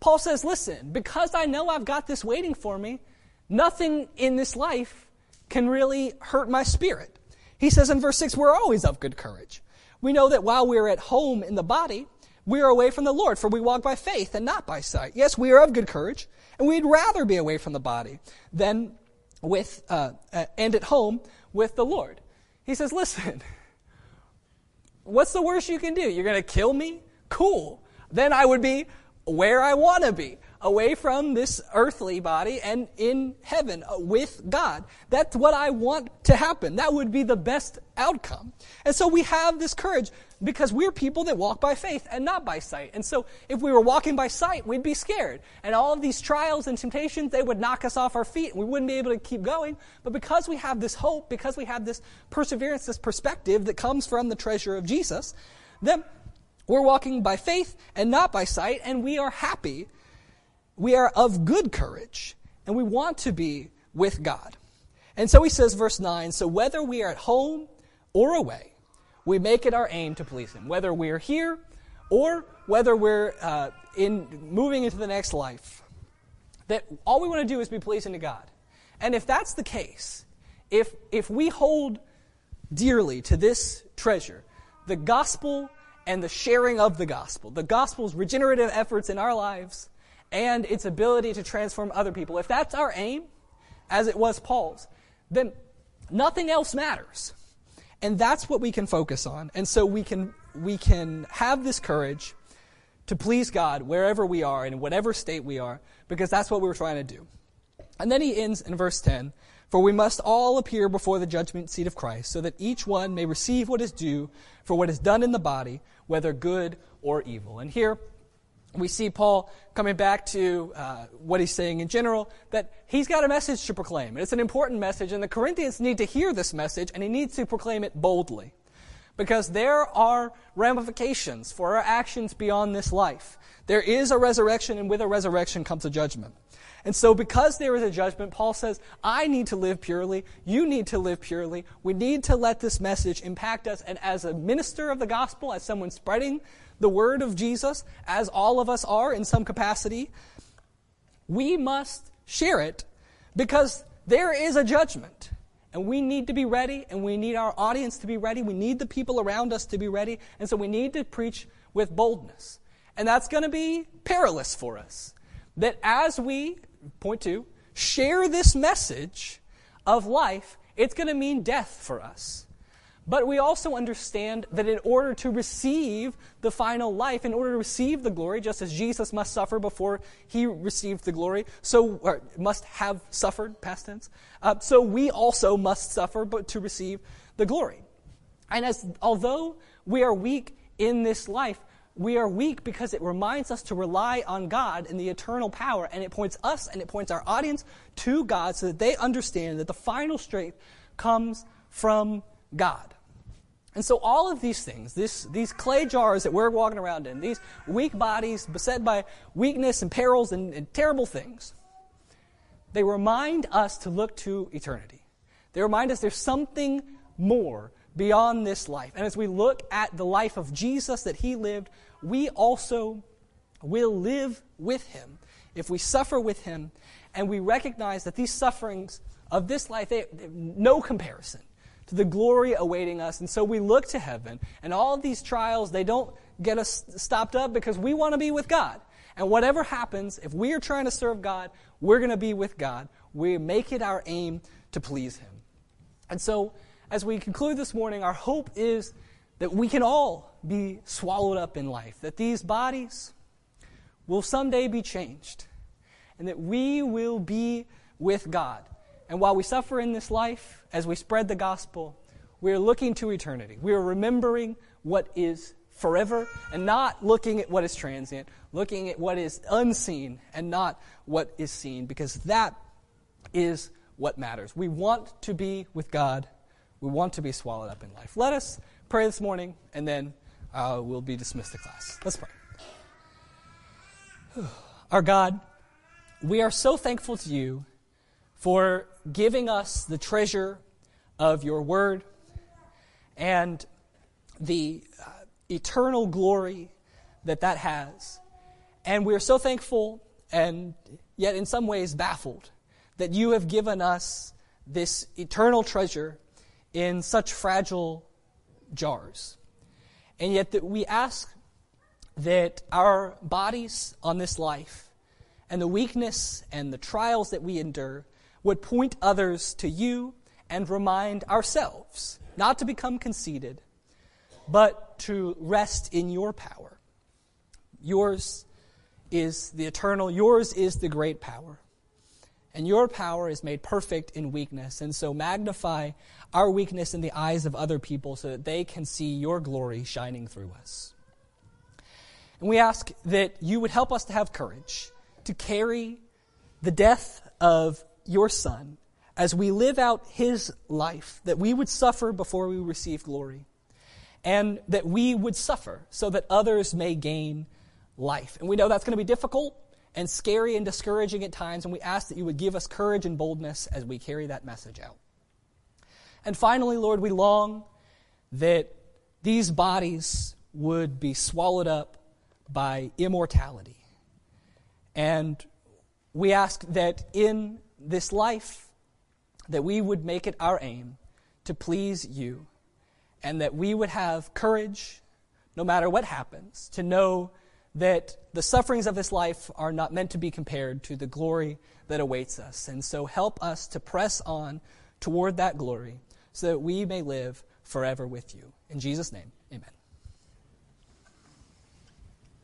Paul 0.00 0.18
says, 0.18 0.44
Listen, 0.44 0.92
because 0.92 1.34
I 1.34 1.46
know 1.46 1.68
I've 1.68 1.84
got 1.84 2.06
this 2.06 2.24
waiting 2.24 2.54
for 2.54 2.78
me, 2.78 3.00
nothing 3.48 4.08
in 4.16 4.36
this 4.36 4.54
life 4.54 5.07
can 5.48 5.68
really 5.68 6.12
hurt 6.20 6.48
my 6.48 6.62
spirit. 6.62 7.18
He 7.56 7.70
says 7.70 7.90
in 7.90 8.00
verse 8.00 8.18
6, 8.18 8.36
we're 8.36 8.54
always 8.54 8.84
of 8.84 9.00
good 9.00 9.16
courage. 9.16 9.62
We 10.00 10.12
know 10.12 10.28
that 10.28 10.44
while 10.44 10.66
we're 10.66 10.88
at 10.88 10.98
home 10.98 11.42
in 11.42 11.54
the 11.54 11.62
body, 11.62 12.06
we 12.46 12.62
are 12.62 12.68
away 12.68 12.90
from 12.90 13.04
the 13.04 13.12
Lord, 13.12 13.38
for 13.38 13.48
we 13.48 13.60
walk 13.60 13.82
by 13.82 13.94
faith 13.94 14.34
and 14.34 14.44
not 14.44 14.66
by 14.66 14.80
sight. 14.80 15.12
Yes, 15.14 15.36
we 15.36 15.52
are 15.52 15.62
of 15.62 15.72
good 15.72 15.86
courage, 15.86 16.28
and 16.58 16.66
we'd 16.66 16.84
rather 16.84 17.24
be 17.24 17.36
away 17.36 17.58
from 17.58 17.72
the 17.72 17.80
body 17.80 18.20
than 18.52 18.92
with 19.42 19.82
uh, 19.90 20.12
uh, 20.32 20.46
and 20.56 20.74
at 20.74 20.84
home 20.84 21.20
with 21.52 21.76
the 21.76 21.84
Lord. 21.84 22.20
He 22.64 22.74
says, 22.74 22.90
"Listen, 22.90 23.42
what's 25.04 25.32
the 25.32 25.42
worst 25.42 25.68
you 25.68 25.78
can 25.78 25.94
do? 25.94 26.02
You're 26.02 26.24
going 26.24 26.36
to 26.36 26.42
kill 26.42 26.72
me? 26.72 27.02
Cool. 27.28 27.82
Then 28.10 28.32
I 28.32 28.46
would 28.46 28.62
be 28.62 28.86
where 29.26 29.62
I 29.62 29.74
want 29.74 30.04
to 30.04 30.12
be 30.12 30.38
away 30.60 30.94
from 30.94 31.34
this 31.34 31.60
earthly 31.72 32.20
body 32.20 32.60
and 32.60 32.88
in 32.96 33.34
heaven 33.42 33.84
uh, 33.84 33.98
with 33.98 34.42
God. 34.48 34.84
That's 35.10 35.36
what 35.36 35.54
I 35.54 35.70
want 35.70 36.10
to 36.24 36.36
happen. 36.36 36.76
That 36.76 36.92
would 36.92 37.12
be 37.12 37.22
the 37.22 37.36
best 37.36 37.78
outcome. 37.96 38.52
And 38.84 38.94
so 38.94 39.08
we 39.08 39.22
have 39.22 39.58
this 39.58 39.74
courage 39.74 40.10
because 40.42 40.72
we're 40.72 40.92
people 40.92 41.24
that 41.24 41.36
walk 41.36 41.60
by 41.60 41.74
faith 41.74 42.06
and 42.10 42.24
not 42.24 42.44
by 42.44 42.58
sight. 42.58 42.90
And 42.94 43.04
so 43.04 43.26
if 43.48 43.60
we 43.60 43.72
were 43.72 43.80
walking 43.80 44.16
by 44.16 44.28
sight, 44.28 44.66
we'd 44.66 44.82
be 44.82 44.94
scared. 44.94 45.40
And 45.62 45.74
all 45.74 45.92
of 45.92 46.02
these 46.02 46.20
trials 46.20 46.66
and 46.66 46.76
temptations, 46.76 47.30
they 47.30 47.42
would 47.42 47.58
knock 47.58 47.84
us 47.84 47.96
off 47.96 48.16
our 48.16 48.24
feet 48.24 48.52
and 48.52 48.60
we 48.60 48.64
wouldn't 48.64 48.88
be 48.88 48.94
able 48.94 49.12
to 49.12 49.18
keep 49.18 49.42
going. 49.42 49.76
But 50.02 50.12
because 50.12 50.48
we 50.48 50.56
have 50.56 50.80
this 50.80 50.94
hope, 50.94 51.28
because 51.28 51.56
we 51.56 51.64
have 51.66 51.84
this 51.84 52.02
perseverance, 52.30 52.86
this 52.86 52.98
perspective 52.98 53.64
that 53.66 53.76
comes 53.76 54.06
from 54.06 54.28
the 54.28 54.36
treasure 54.36 54.76
of 54.76 54.84
Jesus, 54.84 55.34
then 55.82 56.04
we're 56.66 56.82
walking 56.82 57.22
by 57.22 57.36
faith 57.36 57.76
and 57.96 58.10
not 58.10 58.30
by 58.30 58.44
sight, 58.44 58.80
and 58.84 59.02
we 59.02 59.18
are 59.18 59.30
happy 59.30 59.88
we 60.78 60.94
are 60.94 61.08
of 61.14 61.44
good 61.44 61.72
courage 61.72 62.36
and 62.66 62.76
we 62.76 62.82
want 62.82 63.18
to 63.18 63.32
be 63.32 63.68
with 63.94 64.22
God. 64.22 64.56
And 65.16 65.28
so 65.28 65.42
he 65.42 65.50
says, 65.50 65.74
verse 65.74 65.98
9 66.00 66.32
So 66.32 66.46
whether 66.46 66.82
we 66.82 67.02
are 67.02 67.10
at 67.10 67.16
home 67.16 67.68
or 68.12 68.34
away, 68.34 68.72
we 69.24 69.38
make 69.38 69.66
it 69.66 69.74
our 69.74 69.88
aim 69.90 70.14
to 70.14 70.24
please 70.24 70.52
him. 70.52 70.68
Whether 70.68 70.94
we're 70.94 71.18
here 71.18 71.58
or 72.10 72.46
whether 72.66 72.94
we're 72.94 73.34
uh, 73.42 73.70
in 73.96 74.28
moving 74.50 74.84
into 74.84 74.96
the 74.96 75.06
next 75.06 75.34
life, 75.34 75.82
that 76.68 76.84
all 77.04 77.20
we 77.20 77.28
want 77.28 77.46
to 77.46 77.54
do 77.54 77.60
is 77.60 77.68
be 77.68 77.78
pleasing 77.78 78.12
to 78.12 78.18
God. 78.18 78.44
And 79.00 79.14
if 79.14 79.26
that's 79.26 79.54
the 79.54 79.62
case, 79.64 80.24
if, 80.70 80.94
if 81.10 81.28
we 81.30 81.48
hold 81.48 81.98
dearly 82.72 83.22
to 83.22 83.36
this 83.36 83.82
treasure, 83.96 84.44
the 84.86 84.96
gospel 84.96 85.70
and 86.06 86.22
the 86.22 86.28
sharing 86.28 86.80
of 86.80 86.98
the 86.98 87.06
gospel, 87.06 87.50
the 87.50 87.62
gospel's 87.62 88.14
regenerative 88.14 88.70
efforts 88.72 89.10
in 89.10 89.18
our 89.18 89.34
lives, 89.34 89.88
and 90.30 90.64
its 90.66 90.84
ability 90.84 91.32
to 91.34 91.42
transform 91.42 91.90
other 91.94 92.12
people. 92.12 92.38
If 92.38 92.48
that's 92.48 92.74
our 92.74 92.92
aim, 92.94 93.24
as 93.90 94.06
it 94.06 94.16
was 94.16 94.40
Paul's, 94.40 94.86
then 95.30 95.52
nothing 96.10 96.50
else 96.50 96.74
matters. 96.74 97.34
And 98.02 98.18
that's 98.18 98.48
what 98.48 98.60
we 98.60 98.70
can 98.70 98.86
focus 98.86 99.26
on. 99.26 99.50
And 99.54 99.66
so 99.66 99.84
we 99.84 100.02
can, 100.02 100.34
we 100.54 100.78
can 100.78 101.26
have 101.30 101.64
this 101.64 101.80
courage 101.80 102.34
to 103.06 103.16
please 103.16 103.50
God 103.50 103.82
wherever 103.82 104.24
we 104.24 104.42
are 104.42 104.64
and 104.64 104.74
in 104.74 104.80
whatever 104.80 105.12
state 105.12 105.42
we 105.42 105.58
are, 105.58 105.80
because 106.08 106.30
that's 106.30 106.50
what 106.50 106.60
we 106.60 106.68
we're 106.68 106.74
trying 106.74 107.06
to 107.06 107.14
do. 107.14 107.26
And 107.98 108.12
then 108.12 108.20
he 108.20 108.40
ends 108.40 108.60
in 108.60 108.76
verse 108.76 109.00
10 109.00 109.32
For 109.70 109.80
we 109.80 109.92
must 109.92 110.20
all 110.20 110.58
appear 110.58 110.88
before 110.88 111.18
the 111.18 111.26
judgment 111.26 111.70
seat 111.70 111.86
of 111.86 111.96
Christ, 111.96 112.30
so 112.30 112.40
that 112.42 112.54
each 112.58 112.86
one 112.86 113.14
may 113.14 113.26
receive 113.26 113.68
what 113.68 113.80
is 113.80 113.90
due 113.90 114.30
for 114.62 114.74
what 114.74 114.90
is 114.90 114.98
done 114.98 115.22
in 115.22 115.32
the 115.32 115.38
body, 115.38 115.80
whether 116.06 116.32
good 116.32 116.76
or 117.02 117.22
evil. 117.22 117.58
And 117.58 117.70
here, 117.70 117.98
we 118.74 118.88
see 118.88 119.10
Paul 119.10 119.50
coming 119.74 119.96
back 119.96 120.26
to 120.26 120.72
uh, 120.74 121.06
what 121.18 121.40
he's 121.40 121.54
saying 121.54 121.80
in 121.80 121.88
general, 121.88 122.30
that 122.50 122.72
he's 122.86 123.08
got 123.08 123.24
a 123.24 123.28
message 123.28 123.64
to 123.66 123.74
proclaim. 123.74 124.08
And 124.08 124.18
it's 124.18 124.32
an 124.32 124.40
important 124.40 124.80
message, 124.80 125.12
and 125.12 125.22
the 125.22 125.28
Corinthians 125.28 125.80
need 125.80 125.98
to 125.98 126.04
hear 126.04 126.32
this 126.32 126.52
message, 126.52 126.90
and 126.94 127.02
he 127.02 127.08
needs 127.08 127.36
to 127.36 127.46
proclaim 127.46 127.84
it 127.84 127.92
boldly. 127.94 128.52
Because 129.16 129.50
there 129.50 129.84
are 129.96 130.32
ramifications 130.54 131.50
for 131.50 131.76
our 131.76 131.82
actions 131.82 132.34
beyond 132.34 132.74
this 132.74 132.92
life. 132.92 133.36
There 133.66 133.80
is 133.80 134.10
a 134.10 134.18
resurrection, 134.18 134.78
and 134.78 134.88
with 134.88 135.00
a 135.00 135.08
resurrection 135.08 135.64
comes 135.64 135.84
a 135.84 135.90
judgment. 135.90 136.34
And 136.84 136.94
so, 136.94 137.14
because 137.14 137.58
there 137.58 137.74
is 137.74 137.82
a 137.82 137.90
judgment, 137.90 138.30
Paul 138.30 138.54
says, 138.54 138.80
I 139.02 139.26
need 139.26 139.48
to 139.48 139.56
live 139.56 139.80
purely. 139.80 140.24
You 140.44 140.66
need 140.66 140.86
to 140.88 140.98
live 140.98 141.20
purely. 141.20 141.64
We 141.82 141.92
need 141.92 142.24
to 142.24 142.36
let 142.36 142.60
this 142.60 142.80
message 142.80 143.20
impact 143.22 143.66
us. 143.66 143.80
And 143.82 143.98
as 144.00 144.24
a 144.24 144.32
minister 144.32 144.90
of 144.90 145.00
the 145.00 145.06
gospel, 145.06 145.52
as 145.52 145.64
someone 145.64 145.90
spreading 145.90 146.40
the 146.80 146.88
word 146.88 147.22
of 147.22 147.34
Jesus, 147.34 147.84
as 148.06 148.28
all 148.28 148.60
of 148.60 148.68
us 148.68 148.84
are 148.84 149.12
in 149.12 149.24
some 149.24 149.44
capacity, 149.44 150.10
we 151.26 151.56
must 151.56 152.10
share 152.26 152.60
it 152.60 152.84
because 153.36 153.84
there 154.06 154.32
is 154.32 154.56
a 154.56 154.64
judgment. 154.64 155.30
And 155.72 155.86
we 155.86 156.00
need 156.00 156.28
to 156.28 156.32
be 156.32 156.46
ready, 156.46 156.86
and 156.88 157.04
we 157.04 157.18
need 157.18 157.36
our 157.36 157.52
audience 157.58 157.98
to 157.98 158.06
be 158.06 158.16
ready. 158.16 158.42
We 158.42 158.54
need 158.54 158.78
the 158.78 158.86
people 158.86 159.20
around 159.20 159.52
us 159.52 159.66
to 159.66 159.78
be 159.78 159.86
ready. 159.86 160.18
And 160.40 160.48
so 160.48 160.56
we 160.56 160.66
need 160.66 160.94
to 160.94 161.04
preach 161.04 161.46
with 161.74 161.94
boldness. 161.94 162.58
And 162.96 163.06
that's 163.06 163.28
going 163.28 163.42
to 163.42 163.50
be 163.50 163.86
perilous 164.02 164.54
for 164.54 164.78
us. 164.78 165.12
That 165.58 165.78
as 165.82 166.18
we, 166.18 166.56
point 167.00 167.20
two, 167.20 167.44
share 167.74 168.28
this 168.28 168.56
message 168.56 169.40
of 169.86 170.06
life, 170.06 170.56
it's 170.74 170.94
going 170.94 171.08
to 171.08 171.14
mean 171.14 171.42
death 171.42 171.78
for 171.82 172.02
us. 172.02 172.46
But 173.08 173.26
we 173.26 173.38
also 173.38 173.74
understand 173.74 174.44
that 174.52 174.68
in 174.68 174.78
order 174.84 175.14
to 175.14 175.30
receive 175.30 176.14
the 176.42 176.50
final 176.50 176.94
life, 176.94 177.24
in 177.24 177.32
order 177.32 177.52
to 177.52 177.56
receive 177.56 178.02
the 178.02 178.10
glory, 178.10 178.42
just 178.42 178.60
as 178.60 178.70
Jesus 178.70 179.14
must 179.14 179.32
suffer 179.32 179.58
before 179.58 180.02
he 180.26 180.44
received 180.44 181.04
the 181.04 181.12
glory, 181.12 181.46
so 181.62 182.20
must 182.36 182.64
have 182.64 183.00
suffered, 183.08 183.58
past 183.62 183.86
tense, 183.86 184.10
uh, 184.42 184.58
so 184.58 184.82
we 184.82 185.10
also 185.10 185.56
must 185.56 185.92
suffer 185.92 186.26
but 186.26 186.48
to 186.48 186.60
receive 186.60 187.00
the 187.38 187.46
glory. 187.46 187.80
And 188.50 188.66
as 188.66 188.84
although 189.00 189.56
we 189.86 190.02
are 190.02 190.12
weak 190.12 190.58
in 190.76 191.02
this 191.02 191.28
life, 191.30 191.58
we 191.94 192.18
are 192.18 192.28
weak 192.28 192.62
because 192.62 192.92
it 192.92 193.00
reminds 193.00 193.50
us 193.50 193.62
to 193.64 193.74
rely 193.74 194.22
on 194.26 194.48
God 194.48 194.86
and 194.88 195.00
the 195.00 195.08
eternal 195.08 195.48
power, 195.48 195.88
and 195.90 196.04
it 196.04 196.10
points 196.10 196.36
us 196.44 196.68
and 196.68 196.82
it 196.82 196.88
points 196.88 197.10
our 197.10 197.22
audience 197.26 197.64
to 197.96 198.26
God 198.26 198.54
so 198.54 198.66
that 198.66 198.78
they 198.78 198.96
understand 198.96 199.60
that 199.60 199.66
the 199.66 199.72
final 199.74 200.18
strength 200.18 200.58
comes 200.98 201.46
from 201.70 202.22
God. 202.54 202.94
And 203.78 203.84
so 203.84 203.98
all 203.98 204.28
of 204.28 204.40
these 204.40 204.64
things, 204.64 204.94
this, 204.94 205.22
these 205.26 205.52
clay 205.52 205.86
jars 205.86 206.24
that 206.24 206.32
we're 206.32 206.50
walking 206.50 206.80
around 206.80 207.06
in, 207.06 207.20
these 207.20 207.38
weak 207.68 207.96
bodies 207.96 208.44
beset 208.44 208.82
by 208.82 209.04
weakness 209.36 209.82
and 209.82 209.88
perils 209.88 210.32
and, 210.32 210.52
and 210.52 210.74
terrible 210.74 211.06
things, 211.06 211.54
they 212.72 212.82
remind 212.82 213.46
us 213.52 213.78
to 213.78 213.90
look 213.90 214.16
to 214.16 214.50
eternity. 214.50 215.06
They 215.52 215.62
remind 215.62 215.92
us 215.92 216.00
there's 216.00 216.16
something 216.16 216.82
more 217.18 217.70
beyond 217.94 218.44
this 218.44 218.68
life. 218.68 218.94
And 218.96 219.06
as 219.06 219.16
we 219.16 219.28
look 219.28 219.62
at 219.70 219.96
the 219.96 220.04
life 220.04 220.36
of 220.36 220.52
Jesus 220.52 221.04
that 221.04 221.14
he 221.14 221.36
lived, 221.36 221.70
we 222.02 222.30
also 222.30 223.04
will 223.62 223.96
live 223.96 224.42
with 224.58 224.88
him 224.88 225.20
if 225.54 225.70
we 225.70 225.78
suffer 225.78 226.18
with 226.18 226.42
him 226.42 226.72
and 227.14 227.28
we 227.28 227.38
recognize 227.38 228.02
that 228.02 228.16
these 228.16 228.32
sufferings 228.32 229.00
of 229.30 229.46
this 229.46 229.70
life, 229.70 229.88
they, 229.88 230.06
no 230.32 230.80
comparison 230.80 231.42
to 231.88 231.94
the 231.94 232.04
glory 232.04 232.54
awaiting 232.54 233.00
us. 233.00 233.20
And 233.20 233.28
so 233.28 233.44
we 233.44 233.60
look 233.60 233.88
to 233.88 233.98
heaven, 233.98 234.40
and 234.62 234.72
all 234.72 234.96
these 234.96 235.22
trials, 235.22 235.72
they 235.72 235.84
don't 235.84 236.14
get 236.40 236.58
us 236.58 236.84
stopped 236.96 237.34
up 237.34 237.52
because 237.52 237.76
we 237.76 237.94
want 237.94 238.14
to 238.14 238.18
be 238.18 238.30
with 238.30 238.48
God. 238.48 238.80
And 239.16 239.28
whatever 239.28 239.64
happens, 239.64 240.18
if 240.22 240.32
we 240.32 240.52
are 240.52 240.60
trying 240.60 240.84
to 240.84 240.90
serve 240.90 241.20
God, 241.20 241.50
we're 241.80 241.98
going 241.98 242.10
to 242.10 242.16
be 242.16 242.34
with 242.34 242.56
God. 242.56 242.88
We 243.12 243.36
make 243.36 243.72
it 243.72 243.82
our 243.82 244.02
aim 244.06 244.40
to 244.72 244.80
please 244.80 245.16
Him. 245.16 245.30
And 246.08 246.20
so, 246.20 246.52
as 246.90 247.04
we 247.04 247.18
conclude 247.18 247.56
this 247.56 247.74
morning, 247.74 248.02
our 248.02 248.12
hope 248.12 248.50
is 248.54 248.94
that 249.40 249.52
we 249.52 249.68
can 249.68 249.82
all 249.82 250.38
be 250.46 250.80
swallowed 250.84 251.36
up 251.36 251.56
in 251.56 251.66
life, 251.66 252.00
that 252.00 252.16
these 252.16 252.42
bodies 252.42 253.12
will 254.06 254.22
someday 254.22 254.68
be 254.68 254.82
changed, 254.82 255.46
and 256.18 256.28
that 256.28 256.38
we 256.38 256.82
will 256.82 257.18
be 257.18 257.66
with 257.98 258.30
God. 258.30 258.64
And 259.08 259.20
while 259.20 259.34
we 259.34 259.42
suffer 259.42 259.80
in 259.80 259.92
this 259.92 260.10
life, 260.10 260.62
as 260.72 260.86
we 260.86 260.94
spread 260.94 261.28
the 261.28 261.34
gospel, 261.34 261.96
we 262.40 262.52
are 262.52 262.58
looking 262.58 262.94
to 262.94 263.10
eternity. 263.10 263.58
We 263.60 263.72
are 263.72 263.82
remembering 263.82 264.56
what 264.82 265.08
is 265.16 265.54
forever 265.70 266.28
and 266.52 266.66
not 266.66 267.04
looking 267.04 267.40
at 267.40 267.50
what 267.50 267.64
is 267.64 267.74
transient, 267.74 268.28
looking 268.52 268.88
at 268.90 268.98
what 268.98 269.16
is 269.16 269.40
unseen 269.50 270.20
and 270.34 270.50
not 270.50 270.80
what 271.06 271.32
is 271.38 271.50
seen, 271.50 271.86
because 271.86 272.14
that 272.24 272.54
is 273.32 273.70
what 273.96 274.18
matters. 274.18 274.54
We 274.54 274.68
want 274.68 275.20
to 275.22 275.34
be 275.34 275.66
with 275.72 275.90
God. 275.90 276.28
We 276.80 276.90
want 276.90 277.14
to 277.14 277.22
be 277.22 277.32
swallowed 277.32 277.70
up 277.70 277.82
in 277.82 277.92
life. 277.94 278.16
Let 278.16 278.32
us 278.32 278.60
pray 278.88 279.06
this 279.06 279.20
morning, 279.20 279.54
and 279.74 279.86
then 279.86 280.14
uh, 280.54 280.80
we'll 280.82 281.00
be 281.00 281.16
dismissed 281.16 281.52
to 281.52 281.58
class. 281.58 281.98
Let's 282.04 282.16
pray. 282.16 282.28
Our 284.90 285.02
God, 285.02 285.40
we 286.22 286.42
are 286.42 286.50
so 286.50 286.76
thankful 286.76 287.16
to 287.18 287.28
you 287.30 287.64
for 288.38 288.86
giving 289.12 289.48
us 289.48 289.84
the 289.84 289.98
treasure 289.98 290.58
of 291.18 291.44
your 291.44 291.62
word 291.62 292.04
and 293.16 293.64
the 294.40 294.82
uh, 295.04 295.10
eternal 295.48 296.06
glory 296.06 296.70
that 297.24 297.40
that 297.40 297.58
has. 297.58 298.20
And 298.84 299.04
we 299.04 299.14
are 299.14 299.20
so 299.20 299.38
thankful 299.38 300.02
and 300.30 300.74
yet 301.16 301.34
in 301.34 301.46
some 301.46 301.66
ways 301.66 301.94
baffled 301.94 302.50
that 302.98 303.12
you 303.12 303.32
have 303.32 303.48
given 303.48 303.82
us 303.82 304.32
this 304.66 305.06
eternal 305.16 305.62
treasure 305.62 306.18
in 306.72 307.02
such 307.02 307.32
fragile 307.32 308.06
jars. 308.74 309.36
And 310.20 310.32
yet 310.32 310.52
that 310.52 310.64
we 310.64 310.84
ask 310.86 311.32
that 312.18 312.62
our 312.70 313.16
bodies 313.22 313.94
on 314.02 314.18
this 314.18 314.38
life 314.38 314.90
and 315.50 315.62
the 315.62 315.68
weakness 315.68 316.44
and 316.52 316.72
the 316.72 316.78
trials 316.78 317.30
that 317.30 317.42
we 317.42 317.58
endure 317.58 318.04
would 318.48 318.62
point 318.62 318.96
others 319.02 319.52
to 319.52 319.68
you 319.68 320.14
and 320.48 320.70
remind 320.70 321.22
ourselves 321.24 322.18
not 322.38 322.58
to 322.58 322.64
become 322.64 322.98
conceited, 322.98 323.60
but 324.48 324.98
to 324.98 325.36
rest 325.38 325.92
in 325.92 326.08
your 326.08 326.32
power. 326.32 326.78
Yours 327.82 328.46
is 329.10 329.50
the 329.50 329.66
eternal, 329.66 330.10
yours 330.10 330.54
is 330.54 330.76
the 330.76 330.88
great 330.88 331.20
power. 331.20 331.60
And 332.54 332.66
your 332.66 332.88
power 332.88 333.28
is 333.28 333.44
made 333.44 333.62
perfect 333.62 334.12
in 334.12 334.32
weakness. 334.32 334.80
And 334.80 334.94
so 334.94 335.12
magnify 335.12 335.90
our 336.32 336.50
weakness 336.50 336.94
in 336.94 337.02
the 337.02 337.12
eyes 337.12 337.44
of 337.44 337.54
other 337.54 337.78
people 337.78 338.16
so 338.16 338.30
that 338.30 338.46
they 338.46 338.64
can 338.64 338.86
see 338.86 339.12
your 339.12 339.40
glory 339.40 339.84
shining 339.84 340.26
through 340.26 340.52
us. 340.58 340.94
And 342.40 342.48
we 342.48 342.58
ask 342.58 342.90
that 343.04 343.36
you 343.42 343.60
would 343.60 343.70
help 343.70 343.92
us 343.92 344.06
to 344.06 344.14
have 344.14 344.32
courage 344.32 344.90
to 345.24 345.34
carry 345.34 345.98
the 346.62 346.70
death 346.70 347.20
of 347.42 347.84
your 348.08 348.28
Son 348.28 348.78
as 349.16 349.34
we 349.34 349.50
live 349.50 349.78
out 349.78 350.06
his 350.10 350.52
life, 350.68 351.20
that 351.24 351.38
we 351.38 351.52
would 351.52 351.68
suffer 351.68 352.12
before 352.12 352.48
we 352.48 352.56
receive 352.56 353.02
glory, 353.02 353.44
and 354.24 354.60
that 354.68 354.86
we 354.86 355.14
would 355.14 355.34
suffer 355.34 355.80
so 355.90 356.08
that 356.10 356.24
others 356.30 356.72
may 356.72 356.94
gain 356.94 357.46
life. 357.96 358.36
And 358.38 358.48
we 358.48 358.56
know 358.56 358.68
that's 358.68 358.84
going 358.84 358.92
to 358.92 358.96
be 358.96 359.04
difficult 359.04 359.56
and 359.94 360.08
scary 360.08 360.54
and 360.54 360.64
discouraging 360.64 361.24
at 361.24 361.32
times, 361.32 361.64
and 361.64 361.72
we 361.72 361.80
ask 361.80 362.08
that 362.08 362.16
you 362.16 362.24
would 362.24 362.36
give 362.36 362.54
us 362.54 362.68
courage 362.68 363.06
and 363.06 363.18
boldness 363.18 363.66
as 363.66 363.84
we 363.84 363.98
carry 363.98 364.28
that 364.28 364.44
message 364.44 364.78
out. 364.78 364.96
And 366.24 366.36
finally, 366.36 366.76
Lord, 366.76 367.00
we 367.00 367.10
long 367.10 367.64
that 368.32 368.72
these 369.22 369.50
bodies 369.50 370.36
would 370.52 371.00
be 371.00 371.14
swallowed 371.14 371.66
up 371.66 371.96
by 372.48 372.92
immortality. 372.98 373.76
And 374.94 375.44
we 376.12 376.32
ask 376.32 376.64
that 376.68 377.04
in 377.12 377.58
this 377.78 378.12
life, 378.12 378.68
that 379.48 379.64
we 379.64 379.80
would 379.80 380.04
make 380.04 380.26
it 380.26 380.34
our 380.40 380.58
aim 380.60 380.98
to 381.44 381.54
please 381.54 382.06
you, 382.06 382.46
and 383.22 383.40
that 383.40 383.54
we 383.54 383.74
would 383.74 383.88
have 383.88 384.34
courage, 384.34 385.00
no 385.56 385.64
matter 385.64 385.88
what 385.88 386.04
happens, 386.04 386.68
to 386.70 386.82
know 386.82 387.30
that 387.74 388.16
the 388.32 388.42
sufferings 388.42 388.86
of 388.86 388.94
this 388.94 389.12
life 389.12 389.50
are 389.56 389.72
not 389.72 389.92
meant 389.92 390.10
to 390.10 390.18
be 390.18 390.30
compared 390.30 390.82
to 390.82 390.96
the 390.96 391.06
glory 391.06 391.58
that 391.88 392.00
awaits 392.00 392.38
us. 392.38 392.68
And 392.68 392.84
so 392.84 393.06
help 393.06 393.42
us 393.42 393.66
to 393.68 393.80
press 393.80 394.20
on 394.22 394.60
toward 395.00 395.36
that 395.36 395.56
glory 395.56 396.00
so 396.32 396.48
that 396.48 396.58
we 396.58 396.84
may 396.84 397.02
live 397.02 397.42
forever 397.62 398.06
with 398.06 398.34
you. 398.34 398.52
In 398.70 398.80
Jesus' 398.80 399.12
name, 399.12 399.32
amen. 399.52 399.77